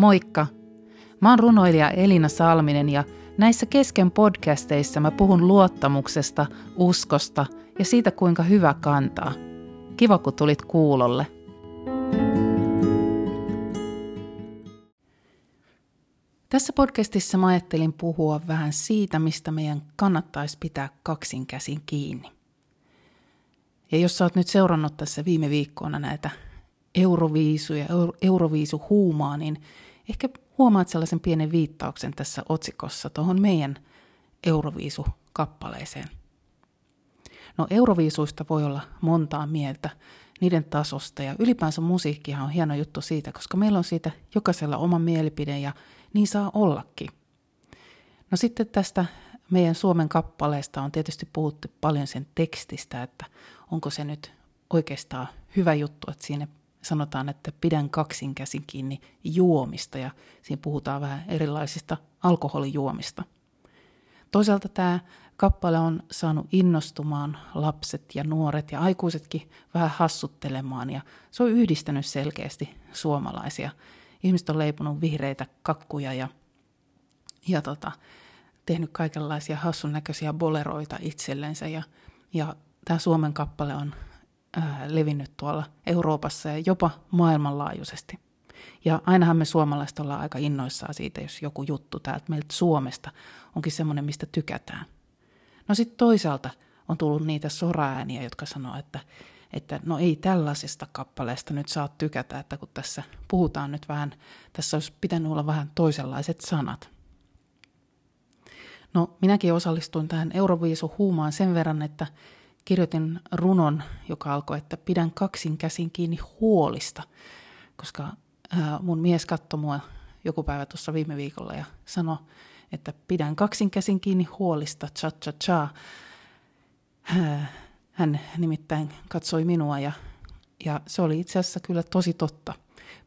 Moikka! 0.00 0.46
Mä 1.20 1.30
oon 1.30 1.38
runoilija 1.38 1.90
Elina 1.90 2.28
Salminen 2.28 2.88
ja 2.88 3.04
näissä 3.38 3.66
kesken 3.66 4.10
podcasteissa 4.10 5.00
mä 5.00 5.10
puhun 5.10 5.48
luottamuksesta, 5.48 6.46
uskosta 6.76 7.46
ja 7.78 7.84
siitä 7.84 8.10
kuinka 8.10 8.42
hyvä 8.42 8.74
kantaa. 8.80 9.32
Kiva 9.96 10.18
kun 10.18 10.34
tulit 10.34 10.62
kuulolle. 10.62 11.26
Tässä 16.48 16.72
podcastissa 16.72 17.38
mä 17.38 17.46
ajattelin 17.46 17.92
puhua 17.92 18.40
vähän 18.48 18.72
siitä, 18.72 19.18
mistä 19.18 19.50
meidän 19.50 19.82
kannattaisi 19.96 20.58
pitää 20.60 20.88
kaksin 21.02 21.46
käsin 21.46 21.80
kiinni. 21.86 22.28
Ja 23.92 23.98
jos 23.98 24.18
sä 24.18 24.24
oot 24.24 24.34
nyt 24.34 24.48
seurannut 24.48 24.96
tässä 24.96 25.24
viime 25.24 25.50
viikkoina 25.50 25.98
näitä 25.98 26.30
euroviisuja, 26.94 27.86
euroviisu 28.22 28.82
huumaa, 28.90 29.36
niin 29.36 29.58
ehkä 30.10 30.28
huomaat 30.58 30.88
sellaisen 30.88 31.20
pienen 31.20 31.52
viittauksen 31.52 32.12
tässä 32.16 32.42
otsikossa 32.48 33.10
tuohon 33.10 33.40
meidän 33.40 33.78
Euroviisu-kappaleeseen. 34.46 36.08
No 37.58 37.66
Euroviisuista 37.70 38.44
voi 38.50 38.64
olla 38.64 38.80
montaa 39.00 39.46
mieltä, 39.46 39.90
niiden 40.40 40.64
tasosta 40.64 41.22
ja 41.22 41.36
ylipäänsä 41.38 41.80
musiikkihan 41.80 42.44
on 42.44 42.50
hieno 42.50 42.74
juttu 42.74 43.00
siitä, 43.00 43.32
koska 43.32 43.56
meillä 43.56 43.78
on 43.78 43.84
siitä 43.84 44.10
jokaisella 44.34 44.76
oma 44.76 44.98
mielipide 44.98 45.58
ja 45.58 45.72
niin 46.14 46.26
saa 46.26 46.50
ollakin. 46.54 47.08
No 48.30 48.36
sitten 48.36 48.66
tästä 48.66 49.04
meidän 49.50 49.74
Suomen 49.74 50.08
kappaleesta 50.08 50.82
on 50.82 50.92
tietysti 50.92 51.28
puhuttu 51.32 51.68
paljon 51.80 52.06
sen 52.06 52.26
tekstistä, 52.34 53.02
että 53.02 53.26
onko 53.70 53.90
se 53.90 54.04
nyt 54.04 54.32
oikeastaan 54.70 55.28
hyvä 55.56 55.74
juttu, 55.74 56.10
että 56.10 56.26
siinä 56.26 56.48
sanotaan, 56.82 57.28
että 57.28 57.52
pidän 57.60 57.90
kaksin 57.90 58.34
käsin 58.34 58.64
kiinni 58.66 59.00
juomista 59.24 59.98
ja 59.98 60.10
siinä 60.42 60.60
puhutaan 60.62 61.00
vähän 61.00 61.24
erilaisista 61.28 61.96
alkoholijuomista. 62.22 63.24
Toisaalta 64.30 64.68
tämä 64.68 65.00
kappale 65.36 65.78
on 65.78 66.02
saanut 66.10 66.46
innostumaan 66.52 67.38
lapset 67.54 68.14
ja 68.14 68.24
nuoret 68.24 68.72
ja 68.72 68.80
aikuisetkin 68.80 69.50
vähän 69.74 69.90
hassuttelemaan 69.90 70.90
ja 70.90 71.00
se 71.30 71.42
on 71.42 71.50
yhdistänyt 71.50 72.06
selkeästi 72.06 72.74
suomalaisia. 72.92 73.70
Ihmiset 74.22 74.50
on 74.50 74.58
leipunut 74.58 75.00
vihreitä 75.00 75.46
kakkuja 75.62 76.12
ja, 76.12 76.28
ja 77.48 77.62
tota, 77.62 77.92
tehnyt 78.66 78.90
kaikenlaisia 78.92 79.56
hassun 79.56 79.92
näköisiä 79.92 80.32
boleroita 80.32 80.96
itsellensä 81.00 81.68
ja, 81.68 81.82
ja 82.34 82.56
tämä 82.84 82.98
Suomen 82.98 83.32
kappale 83.32 83.74
on 83.74 83.94
ää, 84.56 84.84
levinnyt 84.88 85.32
tuolla 85.36 85.64
Euroopassa 85.86 86.48
ja 86.48 86.62
jopa 86.66 86.90
maailmanlaajuisesti. 87.10 88.18
Ja 88.84 89.02
ainahan 89.06 89.36
me 89.36 89.44
suomalaiset 89.44 89.98
ollaan 89.98 90.20
aika 90.20 90.38
innoissaan 90.38 90.94
siitä, 90.94 91.20
jos 91.20 91.42
joku 91.42 91.62
juttu 91.62 92.00
täältä 92.00 92.24
meiltä 92.28 92.52
Suomesta 92.52 93.10
onkin 93.56 93.72
semmoinen, 93.72 94.04
mistä 94.04 94.26
tykätään. 94.32 94.86
No 95.68 95.74
sitten 95.74 95.96
toisaalta 95.96 96.50
on 96.88 96.98
tullut 96.98 97.26
niitä 97.26 97.48
soraääniä, 97.48 98.22
jotka 98.22 98.46
sanoo, 98.46 98.76
että, 98.78 99.00
että 99.52 99.80
no 99.84 99.98
ei 99.98 100.16
tällaisesta 100.16 100.86
kappaleesta 100.92 101.54
nyt 101.54 101.68
saa 101.68 101.88
tykätä, 101.88 102.38
että 102.38 102.56
kun 102.56 102.68
tässä 102.74 103.02
puhutaan 103.28 103.72
nyt 103.72 103.88
vähän, 103.88 104.14
tässä 104.52 104.76
olisi 104.76 104.92
pitänyt 105.00 105.32
olla 105.32 105.46
vähän 105.46 105.70
toisenlaiset 105.74 106.40
sanat. 106.40 106.90
No 108.94 109.16
minäkin 109.22 109.54
osallistuin 109.54 110.08
tähän 110.08 110.30
Euroviisu 110.34 110.94
huumaan 110.98 111.32
sen 111.32 111.54
verran, 111.54 111.82
että 111.82 112.06
kirjoitin 112.64 113.20
runon, 113.32 113.82
joka 114.08 114.34
alkoi, 114.34 114.58
että 114.58 114.76
pidän 114.76 115.10
kaksin 115.10 115.58
käsin 115.58 115.90
kiinni 115.90 116.18
huolista, 116.40 117.02
koska 117.76 118.08
mun 118.80 118.98
mies 118.98 119.26
katsoi 119.26 119.60
mua 119.60 119.80
joku 120.24 120.42
päivä 120.42 120.66
tuossa 120.66 120.92
viime 120.92 121.16
viikolla 121.16 121.52
ja 121.52 121.64
sanoi, 121.84 122.16
että 122.72 122.92
pidän 123.08 123.36
kaksin 123.36 123.70
käsin 123.70 124.00
kiinni 124.00 124.24
huolista, 124.24 124.88
cha 124.98 125.10
cha 125.10 125.32
cha. 125.32 125.68
Hän 127.92 128.20
nimittäin 128.38 128.90
katsoi 129.08 129.44
minua 129.44 129.78
ja, 129.78 129.92
ja 130.64 130.80
se 130.86 131.02
oli 131.02 131.20
itse 131.20 131.38
asiassa 131.38 131.60
kyllä 131.60 131.82
tosi 131.82 132.12
totta. 132.12 132.54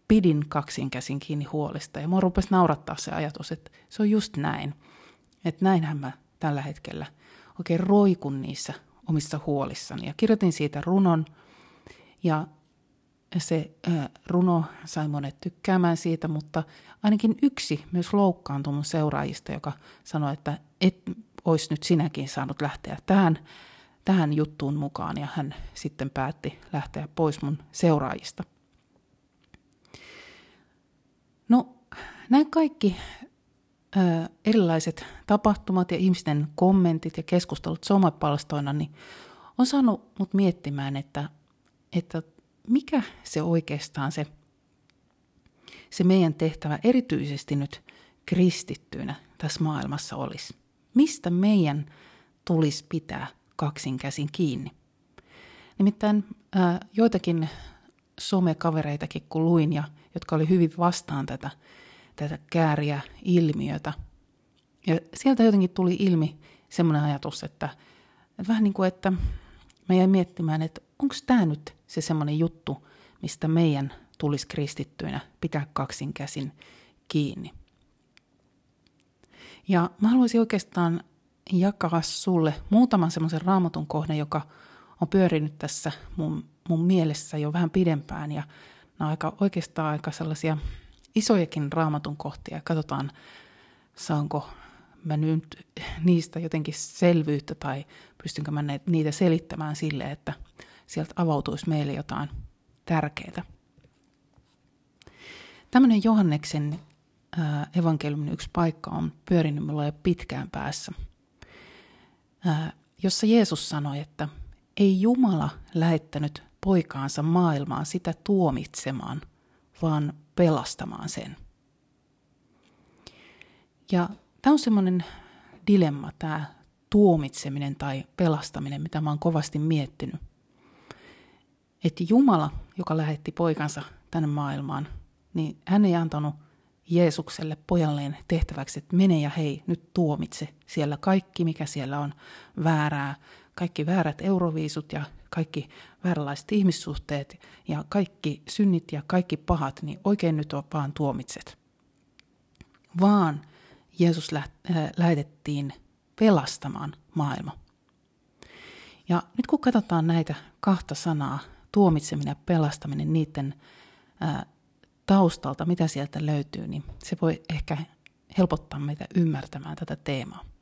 Pidin 0.07 0.45
kaksin 0.49 0.89
käsin 0.89 1.19
kiinni 1.19 1.45
huolista 1.45 1.99
ja 1.99 2.07
mua 2.07 2.19
rupesi 2.19 2.47
naurattaa 2.51 2.95
se 2.95 3.11
ajatus, 3.11 3.51
että 3.51 3.72
se 3.89 4.01
on 4.01 4.09
just 4.09 4.38
näin. 4.38 4.73
Että 5.45 5.66
näinhän 5.66 5.97
mä 5.97 6.11
tällä 6.39 6.61
hetkellä 6.61 7.05
oikein 7.59 7.79
roikun 7.79 8.41
niissä 8.41 8.73
omissa 9.09 9.40
huolissani. 9.46 10.08
Ja 10.08 10.14
kirjoitin 10.18 10.53
siitä 10.53 10.81
runon 10.86 11.25
ja 12.24 12.47
se 13.38 13.72
runo 14.28 14.64
sai 14.86 15.08
monet 15.08 15.38
tykkäämään 15.41 15.97
siitä, 15.97 16.28
mutta 16.28 16.64
ainakin 17.03 17.36
yksi 17.41 17.86
myös 17.91 18.14
loukkaantui 18.14 18.74
mun 18.74 18.86
seuraajista, 18.86 19.52
joka 19.52 19.72
sanoi, 20.03 20.34
että 20.34 20.59
et 20.81 21.02
olisi 21.46 21.68
nyt 21.69 21.84
sinäkin 21.84 22.30
saanut 22.30 22.62
lähteä 22.62 22.97
tähän, 23.06 23.40
tähän 24.06 24.34
juttuun 24.34 24.75
mukaan 24.75 25.18
ja 25.18 25.28
hän 25.34 25.56
sitten 25.74 26.09
päätti 26.09 26.59
lähteä 26.74 27.08
pois 27.16 27.41
mun 27.41 27.58
seuraajista. 27.72 28.44
No, 31.50 31.75
nämä 32.30 32.46
kaikki 32.50 32.96
erilaiset 34.45 35.05
tapahtumat 35.27 35.91
ja 35.91 35.97
ihmisten 35.97 36.47
kommentit 36.55 37.17
ja 37.17 37.23
keskustelut 37.23 37.83
somepalstoina, 37.83 38.73
niin 38.73 38.93
on 39.57 39.65
saanut 39.65 40.19
mut 40.19 40.33
miettimään, 40.33 40.97
että, 40.97 41.29
että 41.93 42.21
mikä 42.67 43.01
se 43.23 43.41
oikeastaan 43.41 44.11
se, 44.11 44.27
se 45.89 46.03
meidän 46.03 46.33
tehtävä 46.33 46.79
erityisesti 46.83 47.55
nyt 47.55 47.81
kristittyinä 48.25 49.15
tässä 49.37 49.63
maailmassa 49.63 50.15
olisi. 50.15 50.55
Mistä 50.93 51.29
meidän 51.29 51.85
tulisi 52.45 52.85
pitää 52.89 53.27
kaksin 53.55 53.97
käsin 53.97 54.29
kiinni? 54.31 54.71
Nimittäin 55.77 56.23
ää, 56.55 56.79
joitakin 56.93 57.49
somekavereitakin 58.19 59.23
kun 59.29 59.45
luin, 59.45 59.73
ja, 59.73 59.83
jotka 60.13 60.35
oli 60.35 60.49
hyvin 60.49 60.71
vastaan 60.77 61.25
tätä 61.25 61.49
tätä 62.16 62.40
kääriä 62.51 63.01
ilmiötä. 63.22 63.94
Ja 64.88 65.00
sieltä 65.13 65.44
jotenkin 65.44 65.69
tuli 65.69 65.96
ilmi 66.00 66.40
semmoinen 66.69 67.03
ajatus, 67.03 67.44
että, 67.44 67.69
että 68.29 68.47
vähän 68.47 68.63
niin 68.63 68.74
kuin, 68.74 68.88
että 68.88 69.12
mä 69.90 69.96
jäin 69.96 70.09
miettimään, 70.09 70.62
että 70.62 70.81
onko 71.00 71.16
tämä 71.25 71.46
nyt 71.46 71.75
se 71.88 72.02
semmoinen 72.02 72.40
juttu, 72.40 72.88
mistä 73.22 73.47
meidän 73.47 73.94
tulisi 74.18 74.47
kristittyinä 74.47 75.19
pitää 75.41 75.68
kaksin 75.73 76.13
käsin 76.13 76.52
kiinni. 77.07 77.52
Ja 79.68 79.90
mä 80.02 80.07
haluaisin 80.07 80.40
oikeastaan 80.40 81.03
jakaa 81.52 82.02
sulle 82.02 82.53
muutaman 82.69 83.12
semmoisen 83.12 83.41
raamatun 83.41 83.88
kohden, 83.88 84.18
joka 84.18 84.41
on 85.02 85.07
pyörinyt 85.07 85.57
tässä 85.59 85.91
mun, 86.16 86.46
mun 86.69 86.85
mielessä 86.85 87.38
jo 87.38 87.53
vähän 87.53 87.69
pidempään. 87.69 88.31
Ja 88.31 88.44
nämä 89.00 89.07
on 89.07 89.12
aika, 89.12 89.35
oikeastaan 89.40 89.91
aika 89.91 90.12
sellaisia 90.12 90.57
isojakin 91.16 91.72
raamatun 91.72 92.18
kohtia. 92.18 92.62
Katsotaan, 92.63 93.12
saanko 93.96 94.50
mä 95.03 95.18
nyt 95.18 95.68
niistä 96.03 96.40
jotenkin 96.40 96.74
selvyyttä 96.78 97.56
tai 97.56 97.85
pystynkö 98.24 98.51
mä 98.51 98.63
niitä 98.85 99.12
selittämään 99.12 99.75
sille, 99.75 100.12
että 100.12 100.34
sieltä 100.88 101.13
avautuisi 101.16 101.69
meille 101.69 101.94
jotain 101.94 102.29
tärkeää. 102.85 103.44
Tämmöinen 105.72 106.03
Johanneksen 106.03 106.79
evankeliumin 107.75 108.34
yksi 108.34 108.50
paikka 108.53 108.91
on 108.91 109.13
pyörinyt 109.29 109.66
mulla 109.66 109.85
jo 109.85 109.91
pitkään 109.91 110.50
päässä, 110.52 110.91
jossa 113.03 113.25
Jeesus 113.25 113.69
sanoi, 113.69 114.00
että 114.00 114.29
ei 114.78 115.02
Jumala 115.02 115.50
lähettänyt 115.73 116.44
poikaansa 116.66 117.23
maailmaan 117.23 117.85
sitä 117.85 118.14
tuomitsemaan, 118.23 119.22
vaan 119.82 120.14
pelastamaan 120.35 121.09
sen. 121.09 121.35
Ja 123.91 124.09
tämä 124.41 124.52
on 124.52 124.59
semmoinen 124.59 125.03
dilemma, 125.68 126.12
tämä 126.20 126.46
tuomitseminen 126.90 127.76
tai 127.76 128.03
pelastaminen, 128.18 128.82
mitä 128.82 129.02
mä 129.02 129.09
oon 129.09 129.20
kovasti 129.20 129.59
miettinyt. 129.59 130.22
Että 131.84 132.03
Jumala, 132.09 132.52
joka 132.78 132.97
lähetti 132.97 133.32
poikansa 133.32 133.82
tänne 134.12 134.28
maailmaan, 134.28 134.88
niin 135.34 135.58
hän 135.68 135.85
ei 135.85 135.96
antanut 135.96 136.35
Jeesukselle 136.90 137.58
pojalleen 137.68 138.18
tehtäväksi, 138.28 138.80
että 138.80 138.96
mene 138.96 139.20
ja 139.22 139.30
hei, 139.30 139.64
nyt 139.68 139.94
tuomitse 139.94 140.50
siellä 140.68 140.97
kaikki, 140.97 141.46
mikä 141.46 141.66
siellä 141.66 142.00
on 142.00 142.14
väärää, 142.64 143.16
kaikki 143.56 143.85
väärät 143.85 144.22
euroviisut 144.22 144.94
ja 144.94 145.03
kaikki 145.34 145.70
vääränlaiset 146.03 146.52
ihmissuhteet 146.52 147.40
ja 147.68 147.85
kaikki 147.90 148.41
synnit 148.50 148.91
ja 148.91 149.02
kaikki 149.08 149.38
pahat, 149.38 149.82
niin 149.82 150.00
oikein 150.03 150.38
nyt 150.38 150.53
on 150.53 150.64
vaan 150.74 150.94
tuomitset. 150.94 151.58
Vaan 153.02 153.41
Jeesus 154.00 154.34
äh, 154.34 154.46
lähetettiin 154.97 155.74
pelastamaan 156.20 156.94
maailma. 157.16 157.58
Ja 159.09 159.24
nyt 159.38 159.47
kun 159.47 159.59
katsotaan 159.59 160.08
näitä 160.08 160.35
kahta 160.59 160.96
sanaa, 160.96 161.40
tuomitseminen 161.72 162.32
ja 162.32 162.35
pelastaminen, 162.46 163.14
niiden 163.14 163.53
äh, 164.24 164.46
taustalta, 165.06 165.66
mitä 165.66 165.88
sieltä 165.88 166.26
löytyy, 166.26 166.68
niin 166.68 166.84
se 167.03 167.18
voi 167.22 167.41
ehkä 167.50 167.78
helpottaa 168.38 168.80
meitä 168.80 169.06
ymmärtämään 169.16 169.76
tätä 169.76 169.96
teemaa. 169.96 170.53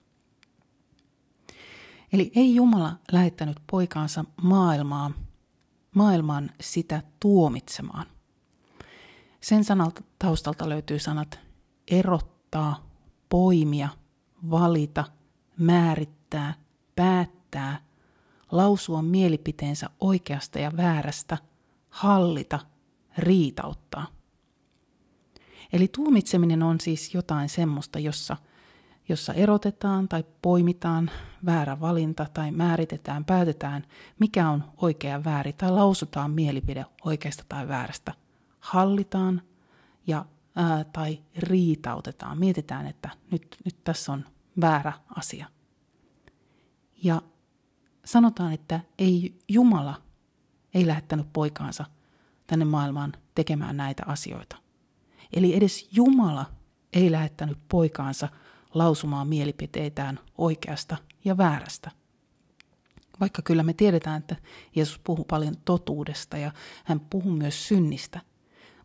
Eli 2.13 2.31
ei 2.35 2.55
Jumala 2.55 2.95
lähettänyt 3.11 3.57
poikaansa 3.71 4.25
maailmaan, 4.41 5.15
maailmaan 5.95 6.49
sitä 6.61 7.03
tuomitsemaan. 7.19 8.05
Sen 9.41 9.63
sanalta 9.63 10.03
taustalta 10.19 10.69
löytyy 10.69 10.99
sanat 10.99 11.39
erottaa, 11.91 12.89
poimia, 13.29 13.89
valita, 14.49 15.03
määrittää, 15.57 16.53
päättää, 16.95 17.81
lausua 18.51 19.01
mielipiteensä 19.01 19.89
oikeasta 19.99 20.59
ja 20.59 20.71
väärästä, 20.77 21.37
hallita, 21.89 22.59
riitauttaa. 23.17 24.07
Eli 25.73 25.87
tuomitseminen 25.87 26.63
on 26.63 26.81
siis 26.81 27.13
jotain 27.13 27.49
semmoista, 27.49 27.99
jossa, 27.99 28.37
jossa 29.11 29.33
erotetaan 29.33 30.07
tai 30.07 30.23
poimitaan 30.41 31.11
väärä 31.45 31.79
valinta 31.79 32.25
tai 32.33 32.51
määritetään, 32.51 33.25
päätetään, 33.25 33.83
mikä 34.19 34.49
on 34.49 34.63
oikea 34.77 35.23
väärin 35.23 35.55
tai 35.55 35.71
lausutaan 35.71 36.31
mielipide 36.31 36.85
oikeasta 37.05 37.43
tai 37.49 37.67
väärästä. 37.67 38.13
Hallitaan 38.59 39.41
ja, 40.07 40.25
ää, 40.55 40.83
tai 40.83 41.19
riitautetaan, 41.37 42.39
mietitään, 42.39 42.87
että 42.87 43.09
nyt, 43.31 43.57
nyt 43.65 43.83
tässä 43.83 44.11
on 44.11 44.25
väärä 44.61 44.93
asia. 45.15 45.47
Ja 47.03 47.21
sanotaan, 48.05 48.53
että 48.53 48.79
ei 48.99 49.39
Jumala 49.49 50.01
ei 50.73 50.87
lähettänyt 50.87 51.27
poikaansa 51.33 51.85
tänne 52.47 52.65
maailmaan 52.65 53.13
tekemään 53.35 53.77
näitä 53.77 54.03
asioita. 54.07 54.55
Eli 55.33 55.55
edes 55.55 55.89
Jumala 55.91 56.45
ei 56.93 57.11
lähettänyt 57.11 57.57
poikaansa 57.69 58.29
lausumaan 58.73 59.27
mielipiteitään 59.27 60.19
oikeasta 60.37 60.97
ja 61.25 61.37
väärästä. 61.37 61.91
Vaikka 63.19 63.41
kyllä 63.41 63.63
me 63.63 63.73
tiedetään, 63.73 64.19
että 64.19 64.35
Jeesus 64.75 64.99
puhuu 64.99 65.25
paljon 65.25 65.57
totuudesta 65.65 66.37
ja 66.37 66.51
hän 66.85 66.99
puhuu 66.99 67.31
myös 67.31 67.67
synnistä, 67.67 68.21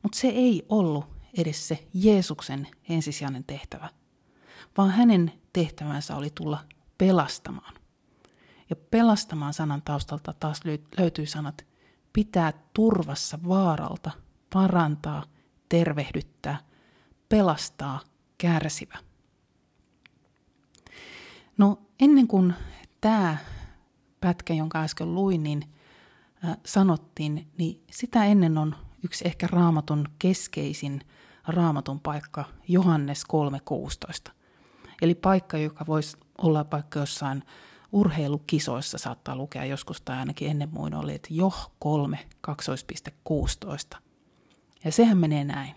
mutta 0.03 0.19
se 0.19 0.29
ei 0.29 0.67
ollut 0.69 1.05
edes 1.39 1.69
se 1.69 1.89
Jeesuksen 1.95 2.69
ensisijainen 2.89 3.45
tehtävä, 3.45 3.89
vaan 4.79 4.91
hänen 4.91 5.33
tehtävänsä 5.53 6.17
oli 6.17 6.31
tulla 6.35 6.59
pelastamaan. 6.99 7.75
Ja 8.71 8.77
pelastamaan 8.77 9.55
sanan 9.55 9.83
taustalta 9.83 10.35
taas 10.41 10.61
löytyy 10.99 11.27
sanat 11.27 11.67
pitää 12.13 12.53
turvassa 12.75 13.39
vaaralta, 13.49 14.11
parantaa, 14.53 15.25
tervehdyttää, 15.69 16.59
pelastaa 17.29 18.01
kärsivä. 18.39 18.99
No 21.59 21.79
ennen 22.01 22.29
kuin 22.29 22.55
tämä 23.01 23.37
pätkä, 24.21 24.55
jonka 24.55 24.83
äsken 24.83 25.15
luin, 25.15 25.43
niin 25.43 25.65
äh, 26.45 26.57
sanottiin, 26.67 27.49
niin 27.59 27.85
sitä 27.91 28.25
ennen 28.25 28.59
on 28.59 28.77
yksi 29.03 29.27
ehkä 29.27 29.47
raamatun 29.51 30.09
keskeisin 30.19 31.01
raamatun 31.47 32.01
paikka 32.01 32.45
Johannes 32.69 33.25
3.16. 34.29 34.33
Eli 35.03 35.15
paikka, 35.15 35.59
joka 35.59 35.87
voisi 35.87 36.17
olla 36.39 36.65
paikka 36.65 36.99
jossain 36.99 37.43
urheilukisoissa 37.93 38.99
saattaa 38.99 39.37
lukea 39.37 39.65
joskus, 39.65 40.01
tai 40.01 40.19
ainakin 40.19 40.51
ennen 40.51 40.69
muin 40.73 40.95
oli, 40.95 41.15
että 41.15 41.29
jo 41.31 41.53
3, 41.79 42.19
2.16. 43.95 43.99
Ja 44.85 44.93
sehän 44.93 45.19
menee 45.19 45.45
näin. 45.45 45.75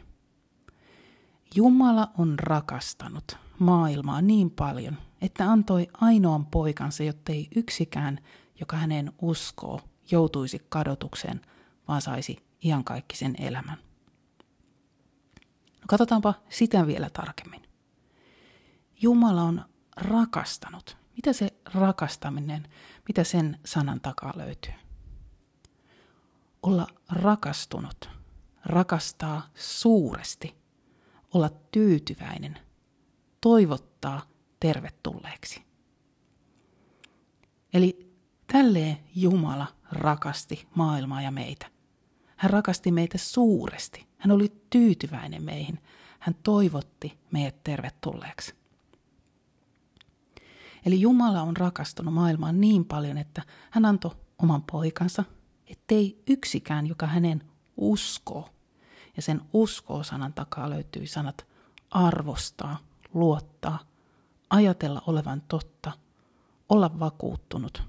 Jumala 1.55 2.07
on 2.17 2.39
rakastanut 2.39 3.37
maailmaa 3.59 4.21
niin 4.21 4.51
paljon, 4.51 4.97
että 5.21 5.51
antoi 5.51 5.87
ainoan 5.93 6.45
poikansa, 6.45 7.03
jottei 7.03 7.47
yksikään, 7.55 8.19
joka 8.59 8.77
hänen 8.77 9.13
uskoo, 9.21 9.81
joutuisi 10.11 10.65
kadotukseen, 10.69 11.41
vaan 11.87 12.01
saisi 12.01 12.37
iankaikkisen 12.63 13.35
elämän. 13.39 13.77
No 15.81 15.85
katsotaanpa 15.87 16.33
sitä 16.49 16.87
vielä 16.87 17.09
tarkemmin. 17.09 17.61
Jumala 19.01 19.41
on 19.41 19.65
rakastanut. 19.95 20.97
Mitä 21.15 21.33
se 21.33 21.53
rakastaminen, 21.73 22.67
mitä 23.07 23.23
sen 23.23 23.59
sanan 23.65 24.01
takaa 24.01 24.33
löytyy? 24.35 24.73
Olla 26.63 26.87
rakastunut, 27.09 28.09
rakastaa 28.65 29.49
suuresti, 29.55 30.55
olla 31.33 31.49
tyytyväinen, 31.71 32.59
toivottaa 33.41 34.21
tervetulleeksi. 34.59 35.63
Eli 37.73 38.13
tälleen 38.51 38.97
Jumala 39.15 39.67
rakasti 39.91 40.67
maailmaa 40.75 41.21
ja 41.21 41.31
meitä. 41.31 41.65
Hän 42.35 42.51
rakasti 42.51 42.91
meitä 42.91 43.17
suuresti. 43.17 44.07
Hän 44.17 44.31
oli 44.31 44.61
tyytyväinen 44.69 45.43
meihin. 45.43 45.79
Hän 46.19 46.35
toivotti 46.43 47.19
meidät 47.31 47.63
tervetulleeksi. 47.63 48.55
Eli 50.85 51.01
Jumala 51.01 51.41
on 51.41 51.57
rakastunut 51.57 52.13
maailmaan 52.13 52.61
niin 52.61 52.85
paljon, 52.85 53.17
että 53.17 53.41
hän 53.71 53.85
antoi 53.85 54.15
oman 54.43 54.63
poikansa, 54.71 55.23
ettei 55.67 56.23
yksikään, 56.27 56.87
joka 56.87 57.07
hänen 57.07 57.43
uskoo, 57.77 58.49
ja 59.15 59.21
sen 59.21 59.41
uskoo 59.53 60.03
sanan 60.03 60.33
takaa 60.33 60.69
löytyy 60.69 61.07
sanat 61.07 61.47
arvostaa, 61.91 62.77
luottaa, 63.13 63.79
ajatella 64.49 65.01
olevan 65.07 65.41
totta, 65.47 65.91
olla 66.69 66.99
vakuuttunut. 66.99 67.83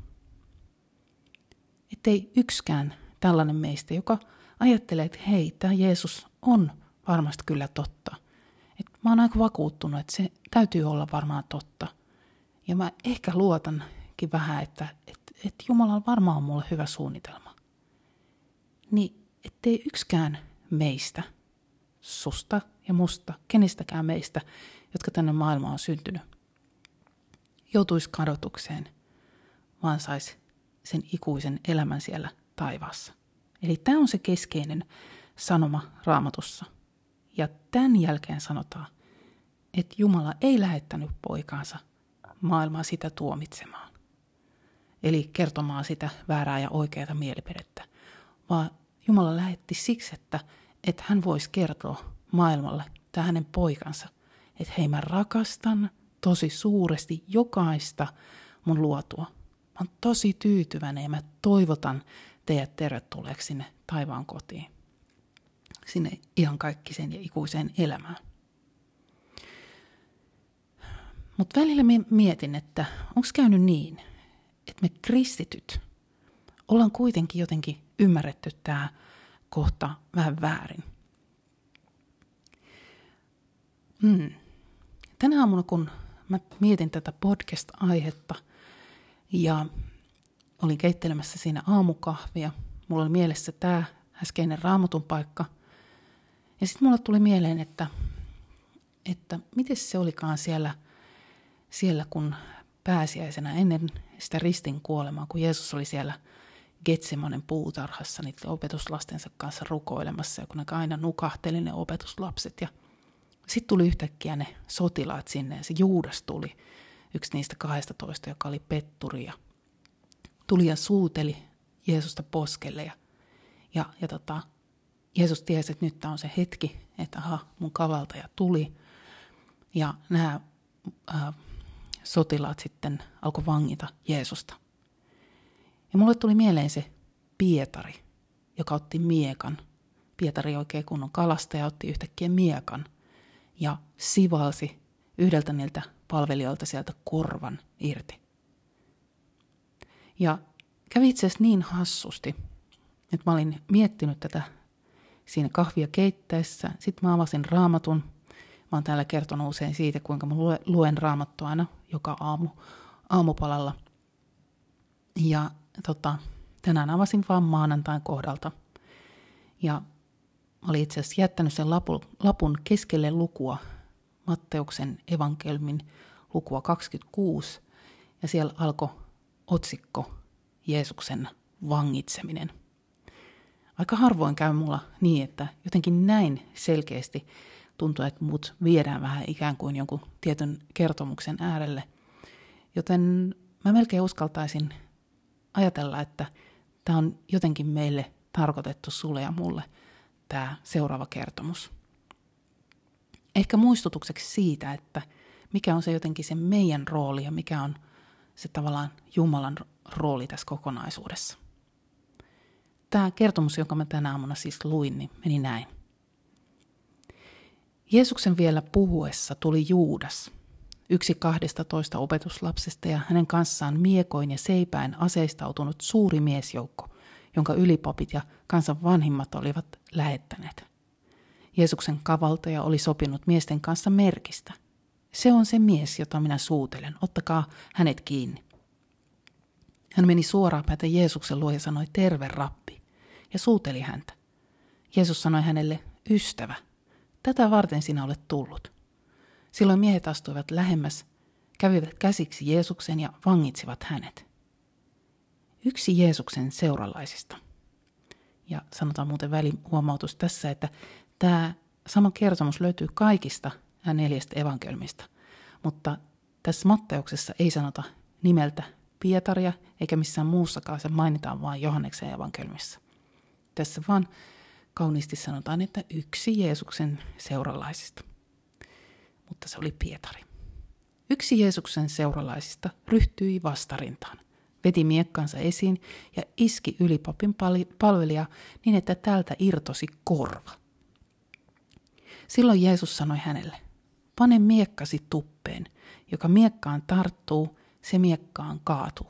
Ettei 1.93 2.33
yksikään 2.37 2.95
tällainen 3.21 3.57
meistä, 3.57 3.95
joka 3.95 4.19
ajattelee, 4.61 5.05
että 5.05 5.19
hei, 5.29 5.57
tämä 5.59 5.73
Jeesus 5.73 6.27
on 6.43 6.73
varmasti 7.09 7.43
kyllä 7.47 7.69
totta. 7.69 8.17
Et 8.81 8.87
mä 9.05 9.11
oon 9.11 9.21
aika 9.21 9.39
vakuuttunut, 9.39 10.01
että 10.01 10.17
se 10.17 10.33
täytyy 10.51 10.85
olla 10.85 11.07
varmaan 11.13 11.45
totta– 11.49 11.87
ja 12.71 12.77
mä 12.77 12.93
ehkä 13.05 13.33
luotankin 13.35 14.33
vähän, 14.33 14.63
että, 14.63 14.89
että, 15.07 15.33
että 15.45 15.65
Jumalalla 15.69 16.03
varmaan 16.07 16.37
on 16.37 16.43
mulle 16.43 16.65
hyvä 16.71 16.87
suunnitelma. 16.87 17.55
Niin 18.91 19.27
ettei 19.45 19.83
yksikään 19.87 20.39
meistä, 20.71 21.23
susta 22.01 22.61
ja 22.89 22.95
musta, 22.95 23.35
kenestäkään 23.49 24.07
meistä, 24.07 24.41
jotka 24.93 25.11
tänne 25.11 25.33
maailmaan 25.33 25.73
on 25.73 25.79
syntynyt, 25.79 26.23
joutuisi 27.75 28.11
kadotukseen, 28.11 28.89
vaan 29.83 30.01
saisi 30.01 30.37
sen 30.83 31.03
ikuisen 31.13 31.61
elämän 31.69 32.01
siellä 32.01 32.31
taivaassa. 32.57 33.13
Eli 33.63 33.77
tämä 33.77 33.99
on 33.99 34.09
se 34.09 34.19
keskeinen 34.19 34.85
sanoma 35.37 35.83
raamatussa. 36.05 36.67
Ja 37.37 37.49
tämän 37.71 37.97
jälkeen 37.97 38.41
sanotaan, 38.41 38.87
että 39.75 39.95
Jumala 39.99 40.35
ei 40.41 40.61
lähettänyt 40.61 41.11
poikaansa– 41.23 41.79
maailmaa 42.41 42.83
sitä 42.83 43.11
tuomitsemaan. 43.11 43.91
Eli 45.03 45.31
kertomaan 45.33 45.85
sitä 45.85 46.11
väärää 46.29 46.59
ja 46.59 46.71
oikeaa 46.71 47.15
mielipidettä. 47.15 47.85
Vaan 48.51 48.71
Jumala 49.09 49.37
lähetti 49.37 49.75
siksi, 49.75 50.15
että, 50.15 50.41
että 50.85 51.05
hän 51.07 51.25
voisi 51.25 51.51
kertoa 51.51 52.05
maailmalle, 52.33 52.85
tai 53.13 53.25
hänen 53.25 53.45
poikansa, 53.45 54.09
että 54.61 54.75
hei 54.79 54.89
mä 54.89 55.01
rakastan 55.01 55.91
tosi 56.21 56.51
suuresti 56.51 57.25
jokaista 57.29 58.07
mun 58.65 58.83
luotua. 58.83 59.25
Mä 59.25 59.79
oon 59.81 59.89
tosi 60.01 60.37
tyytyväinen 60.39 61.03
ja 61.03 61.09
mä 61.09 61.23
toivotan 61.43 62.03
teidät 62.47 62.77
tervetulleeksi 62.77 63.47
sinne 63.47 63.65
taivaan 63.87 64.27
kotiin. 64.27 64.67
Sinne 65.87 66.11
ihan 66.37 66.59
kaikkisen 66.59 67.13
ja 67.13 67.21
ikuiseen 67.21 67.71
elämään. 67.79 68.17
Mutta 71.37 71.61
välillä 71.61 71.83
mietin, 72.11 72.55
että 72.55 72.85
onko 73.17 73.29
käynyt 73.35 73.63
niin, 73.63 74.01
että 74.67 74.83
me 74.83 74.89
kristityt 75.03 75.81
ollaan 76.69 76.91
kuitenkin 76.91 77.41
jotenkin 77.41 77.79
ymmärretty 77.99 78.51
tämä 78.65 78.89
kohta 79.49 79.91
vähän 80.17 80.41
väärin. 80.41 80.85
Hmm. 84.03 84.31
Tänä 85.19 85.41
aamuna, 85.41 85.63
kun 85.63 85.91
mä 86.31 86.41
mietin 86.61 86.91
tätä 86.91 87.13
podcast-aihetta 87.13 88.35
ja 89.33 89.67
olin 90.63 90.79
keittelemässä 90.79 91.39
siinä 91.39 91.63
aamukahvia, 91.67 92.51
mulla 92.89 93.03
oli 93.03 93.11
mielessä 93.11 93.53
tämä 93.53 93.85
äskeinen 94.23 94.63
raamatun 94.63 95.03
paikka. 95.03 95.45
Ja 96.61 96.67
sitten 96.67 96.89
mulle 96.89 96.99
tuli 96.99 97.21
mieleen, 97.21 97.61
että, 97.61 97.87
että 99.07 99.39
miten 99.57 99.77
se 99.77 99.99
olikaan 99.99 100.39
siellä– 100.39 100.75
siellä 101.71 102.07
kun 102.11 102.35
pääsiäisenä 102.85 103.55
ennen 103.55 103.89
sitä 104.19 104.39
ristin 104.39 104.81
kuolemaa, 104.81 105.27
kun 105.29 105.41
Jeesus 105.41 105.75
oli 105.75 105.85
siellä 105.85 106.13
Getsemanen 106.85 107.43
puutarhassa 107.43 108.23
niiden 108.23 108.51
opetuslastensa 108.51 109.31
kanssa 109.37 109.65
rukoilemassa, 109.69 110.43
ja 110.43 110.47
kun 110.47 110.57
ne 110.57 110.65
aina 110.71 110.97
nukahteli 110.97 111.61
ne 111.61 111.73
opetuslapset. 111.73 112.61
Ja 112.61 112.69
sitten 113.51 113.69
tuli 113.69 113.87
yhtäkkiä 113.87 114.37
ne 114.37 114.57
sotilaat 114.67 115.29
sinne, 115.29 115.57
ja 115.57 115.65
se 115.65 115.75
Juudas 115.79 116.23
tuli, 116.23 116.57
yksi 117.15 117.33
niistä 117.33 117.57
12, 117.59 118.31
joka 118.31 118.49
oli 118.49 118.59
petturi, 118.59 119.25
ja 119.25 119.33
tuli 120.47 120.67
ja 120.67 120.77
suuteli 120.77 121.37
Jeesusta 121.87 122.23
poskelle. 122.23 122.85
Ja, 122.85 122.93
ja, 123.75 123.85
ja 124.01 124.09
tota, 124.09 124.43
Jeesus 125.19 125.43
tiesi, 125.43 125.73
että 125.73 125.87
nyt 125.87 126.01
tämä 126.01 126.13
on 126.13 126.19
se 126.19 126.31
hetki, 126.37 126.81
että 126.99 127.19
aha, 127.19 127.47
mun 127.59 127.73
kavaltaja 127.73 128.29
tuli. 128.37 128.73
Ja 129.75 129.95
nämä 130.09 130.41
äh, 131.15 131.35
sotilaat 132.05 132.59
sitten 132.59 133.03
alkoi 133.23 133.47
vangita 133.47 133.89
Jeesusta. 134.09 134.55
Ja 135.93 135.99
mulle 135.99 136.15
tuli 136.15 136.35
mieleen 136.35 136.71
se 136.71 136.91
Pietari, 137.39 137.95
joka 138.59 138.75
otti 138.75 138.99
miekan. 138.99 139.59
Pietari 140.17 140.57
oikein 140.57 140.85
kunnon 140.85 141.11
kalastaja 141.11 141.67
otti 141.67 141.89
yhtäkkiä 141.89 142.29
miekan 142.29 142.85
ja 143.61 143.77
sivalsi 143.97 144.83
yhdeltä 145.19 145.53
niiltä 145.53 145.83
palvelijoilta 146.09 146.67
sieltä 146.67 146.93
korvan 147.05 147.59
irti. 147.81 148.21
Ja 150.19 150.39
kävi 150.91 151.09
itse 151.09 151.27
asiassa 151.27 151.45
niin 151.45 151.63
hassusti, 151.63 152.37
että 153.13 153.31
mä 153.31 153.33
olin 153.33 153.61
miettinyt 153.71 154.21
tätä 154.21 154.43
siinä 155.27 155.49
kahvia 155.53 155.89
keittäessä. 155.93 156.71
Sitten 156.79 157.09
mä 157.09 157.15
avasin 157.15 157.45
raamatun. 157.45 158.05
Mä 158.73 158.77
oon 158.77 158.85
täällä 158.85 159.05
kertonut 159.05 159.49
usein 159.49 159.75
siitä, 159.75 160.01
kuinka 160.01 160.27
mä 160.27 160.35
luen 160.67 160.99
raamattua 160.99 161.49
aina 161.49 161.67
joka 161.93 162.17
aamu, 162.21 162.49
aamupalalla. 163.11 163.75
Ja 165.17 165.51
tota, 165.87 166.19
tänään 166.63 166.91
avasin 166.91 167.25
vaan 167.29 167.43
maanantain 167.43 168.03
kohdalta. 168.03 168.53
Ja 169.63 169.83
mä 170.63 170.69
olin 170.69 170.83
itse 170.83 171.01
asiassa 171.01 171.21
jättänyt 171.21 171.53
sen 171.53 171.71
lapun, 171.71 172.01
lapun 172.23 172.59
keskelle 172.65 173.11
lukua, 173.11 173.57
Matteuksen 174.27 174.99
evankelmin 175.09 175.81
lukua 176.35 176.61
26, 176.61 177.61
ja 178.23 178.29
siellä 178.29 178.53
alkoi 178.57 178.89
otsikko 179.47 180.11
Jeesuksen 180.67 181.29
vangitseminen. 181.69 182.51
Aika 183.79 183.97
harvoin 183.97 184.35
käy 184.35 184.53
mulla 184.53 184.81
niin, 185.01 185.25
että 185.25 185.47
jotenkin 185.65 186.07
näin 186.07 186.43
selkeästi 186.55 187.27
tuntuu, 187.79 188.05
että 188.05 188.25
mut 188.25 188.55
viedään 188.65 189.03
vähän 189.03 189.25
ikään 189.27 189.57
kuin 189.57 189.77
jonkun 189.77 190.01
tietyn 190.21 190.59
kertomuksen 190.75 191.37
äärelle. 191.41 191.83
Joten 192.75 193.35
mä 193.65 193.73
melkein 193.73 194.03
uskaltaisin 194.03 194.75
ajatella, 195.55 196.01
että 196.01 196.27
tämä 196.85 196.99
on 196.99 197.19
jotenkin 197.33 197.67
meille 197.67 198.13
tarkoitettu 198.33 198.91
sulle 198.91 199.23
ja 199.23 199.33
mulle 199.33 199.63
tämä 200.31 200.57
seuraava 200.63 201.07
kertomus. 201.07 201.71
Ehkä 203.37 203.57
muistutukseksi 203.57 204.31
siitä, 204.31 204.73
että 204.73 205.03
mikä 205.53 205.75
on 205.75 205.83
se 205.83 205.93
jotenkin 205.93 206.25
se 206.25 206.35
meidän 206.35 206.89
rooli 206.89 207.25
ja 207.25 207.31
mikä 207.31 207.63
on 207.63 207.75
se 208.35 208.49
tavallaan 208.49 208.91
Jumalan 209.17 209.57
rooli 209.97 210.27
tässä 210.27 210.47
kokonaisuudessa. 210.47 211.39
Tämä 212.91 213.11
kertomus, 213.11 213.59
jonka 213.59 213.75
mä 213.75 213.85
tänä 213.85 214.13
aamuna 214.13 214.35
siis 214.35 214.65
luin, 214.65 214.99
niin 214.99 215.11
meni 215.25 215.39
näin. 215.39 215.67
Jeesuksen 217.93 218.37
vielä 218.37 218.63
puhuessa 218.63 219.35
tuli 219.35 219.65
Juudas, 219.69 220.31
yksi 220.91 221.15
kahdesta 221.15 221.65
toista 221.65 221.99
opetuslapsesta 221.99 222.89
ja 222.89 223.01
hänen 223.09 223.27
kanssaan 223.27 223.81
miekoin 223.81 224.31
ja 224.31 224.39
seipäin 224.39 224.95
aseistautunut 224.99 225.77
suuri 225.83 226.21
miesjoukko, 226.21 226.89
jonka 227.37 227.55
ylipapit 227.55 228.13
ja 228.13 228.21
kansan 228.47 228.83
vanhimmat 228.83 229.35
olivat 229.35 229.67
lähettäneet. 229.93 230.65
Jeesuksen 231.57 232.01
kavaltaja 232.03 232.63
oli 232.63 232.79
sopinut 232.79 233.27
miesten 233.27 233.61
kanssa 233.61 233.91
merkistä. 233.91 234.53
Se 235.13 235.33
on 235.33 235.47
se 235.47 235.59
mies, 235.59 235.99
jota 235.99 236.21
minä 236.21 236.39
suutelen, 236.39 236.95
ottakaa 237.03 237.45
hänet 237.75 238.01
kiinni. 238.01 238.45
Hän 239.95 240.07
meni 240.07 240.23
suoraan 240.23 240.65
päätä 240.65 240.87
Jeesuksen 240.87 241.41
luo 241.41 241.51
ja 241.51 241.61
sanoi, 241.61 241.85
terve 241.93 242.29
rappi, 242.29 242.83
ja 243.33 243.39
suuteli 243.39 243.81
häntä. 243.81 244.15
Jeesus 244.97 245.23
sanoi 245.23 245.43
hänelle, 245.43 245.81
ystävä, 246.11 246.55
tätä 247.23 247.51
varten 247.51 247.83
sinä 247.83 248.05
olet 248.05 248.29
tullut. 248.29 248.73
Silloin 249.53 249.81
miehet 249.81 250.09
astuivat 250.09 250.51
lähemmäs, 250.51 251.07
kävivät 251.59 251.95
käsiksi 251.95 252.53
Jeesuksen 252.53 253.01
ja 253.01 253.13
vangitsivat 253.27 253.85
hänet. 253.85 254.30
Yksi 255.65 255.99
Jeesuksen 255.99 256.53
seuralaisista. 256.53 257.37
Ja 258.49 258.63
sanotaan 258.75 259.09
muuten 259.09 259.31
välihuomautus 259.31 260.17
tässä, 260.17 260.51
että 260.51 260.69
tämä 261.19 261.55
sama 261.87 262.11
kertomus 262.11 262.61
löytyy 262.61 262.89
kaikista 262.95 263.51
neljästä 263.95 264.41
evankelmista, 264.41 265.05
mutta 265.63 265.99
tässä 266.43 266.69
Matteuksessa 266.69 267.35
ei 267.39 267.51
sanota 267.51 267.83
nimeltä 268.23 268.63
Pietaria, 269.01 269.53
eikä 269.81 269.97
missään 269.97 270.27
muussakaan 270.27 270.81
se 270.81 270.89
mainitaan 270.89 271.43
vain 271.43 271.63
Johanneksen 271.63 272.11
evankelmissa. 272.11 272.81
Tässä 273.55 273.83
vaan 273.89 274.09
kauniisti 274.75 275.17
sanotaan, 275.17 275.61
että 275.61 275.85
yksi 275.95 276.41
Jeesuksen 276.41 277.03
seuralaisista. 277.19 278.05
Mutta 279.29 279.49
se 279.49 279.59
oli 279.59 279.73
Pietari. 279.73 280.21
Yksi 281.11 281.41
Jeesuksen 281.41 281.89
seuralaisista 281.89 282.71
ryhtyi 282.89 283.43
vastarintaan, 283.43 284.19
veti 284.65 284.85
miekkansa 284.85 285.39
esiin 285.39 285.81
ja 286.17 286.23
iski 286.37 286.77
ylipapin 286.81 287.35
palvelija 287.79 288.27
niin, 288.67 288.77
että 288.77 288.95
tältä 288.95 289.37
irtosi 289.39 289.87
korva. 290.05 290.51
Silloin 292.29 292.63
Jeesus 292.63 292.97
sanoi 292.97 293.19
hänelle, 293.19 293.57
pane 294.17 294.39
miekkasi 294.39 295.03
tuppeen, 295.11 295.67
joka 296.13 296.29
miekkaan 296.29 296.83
tarttuu, 296.87 297.59
se 297.83 297.99
miekkaan 297.99 298.61
kaatuu. 298.65 299.07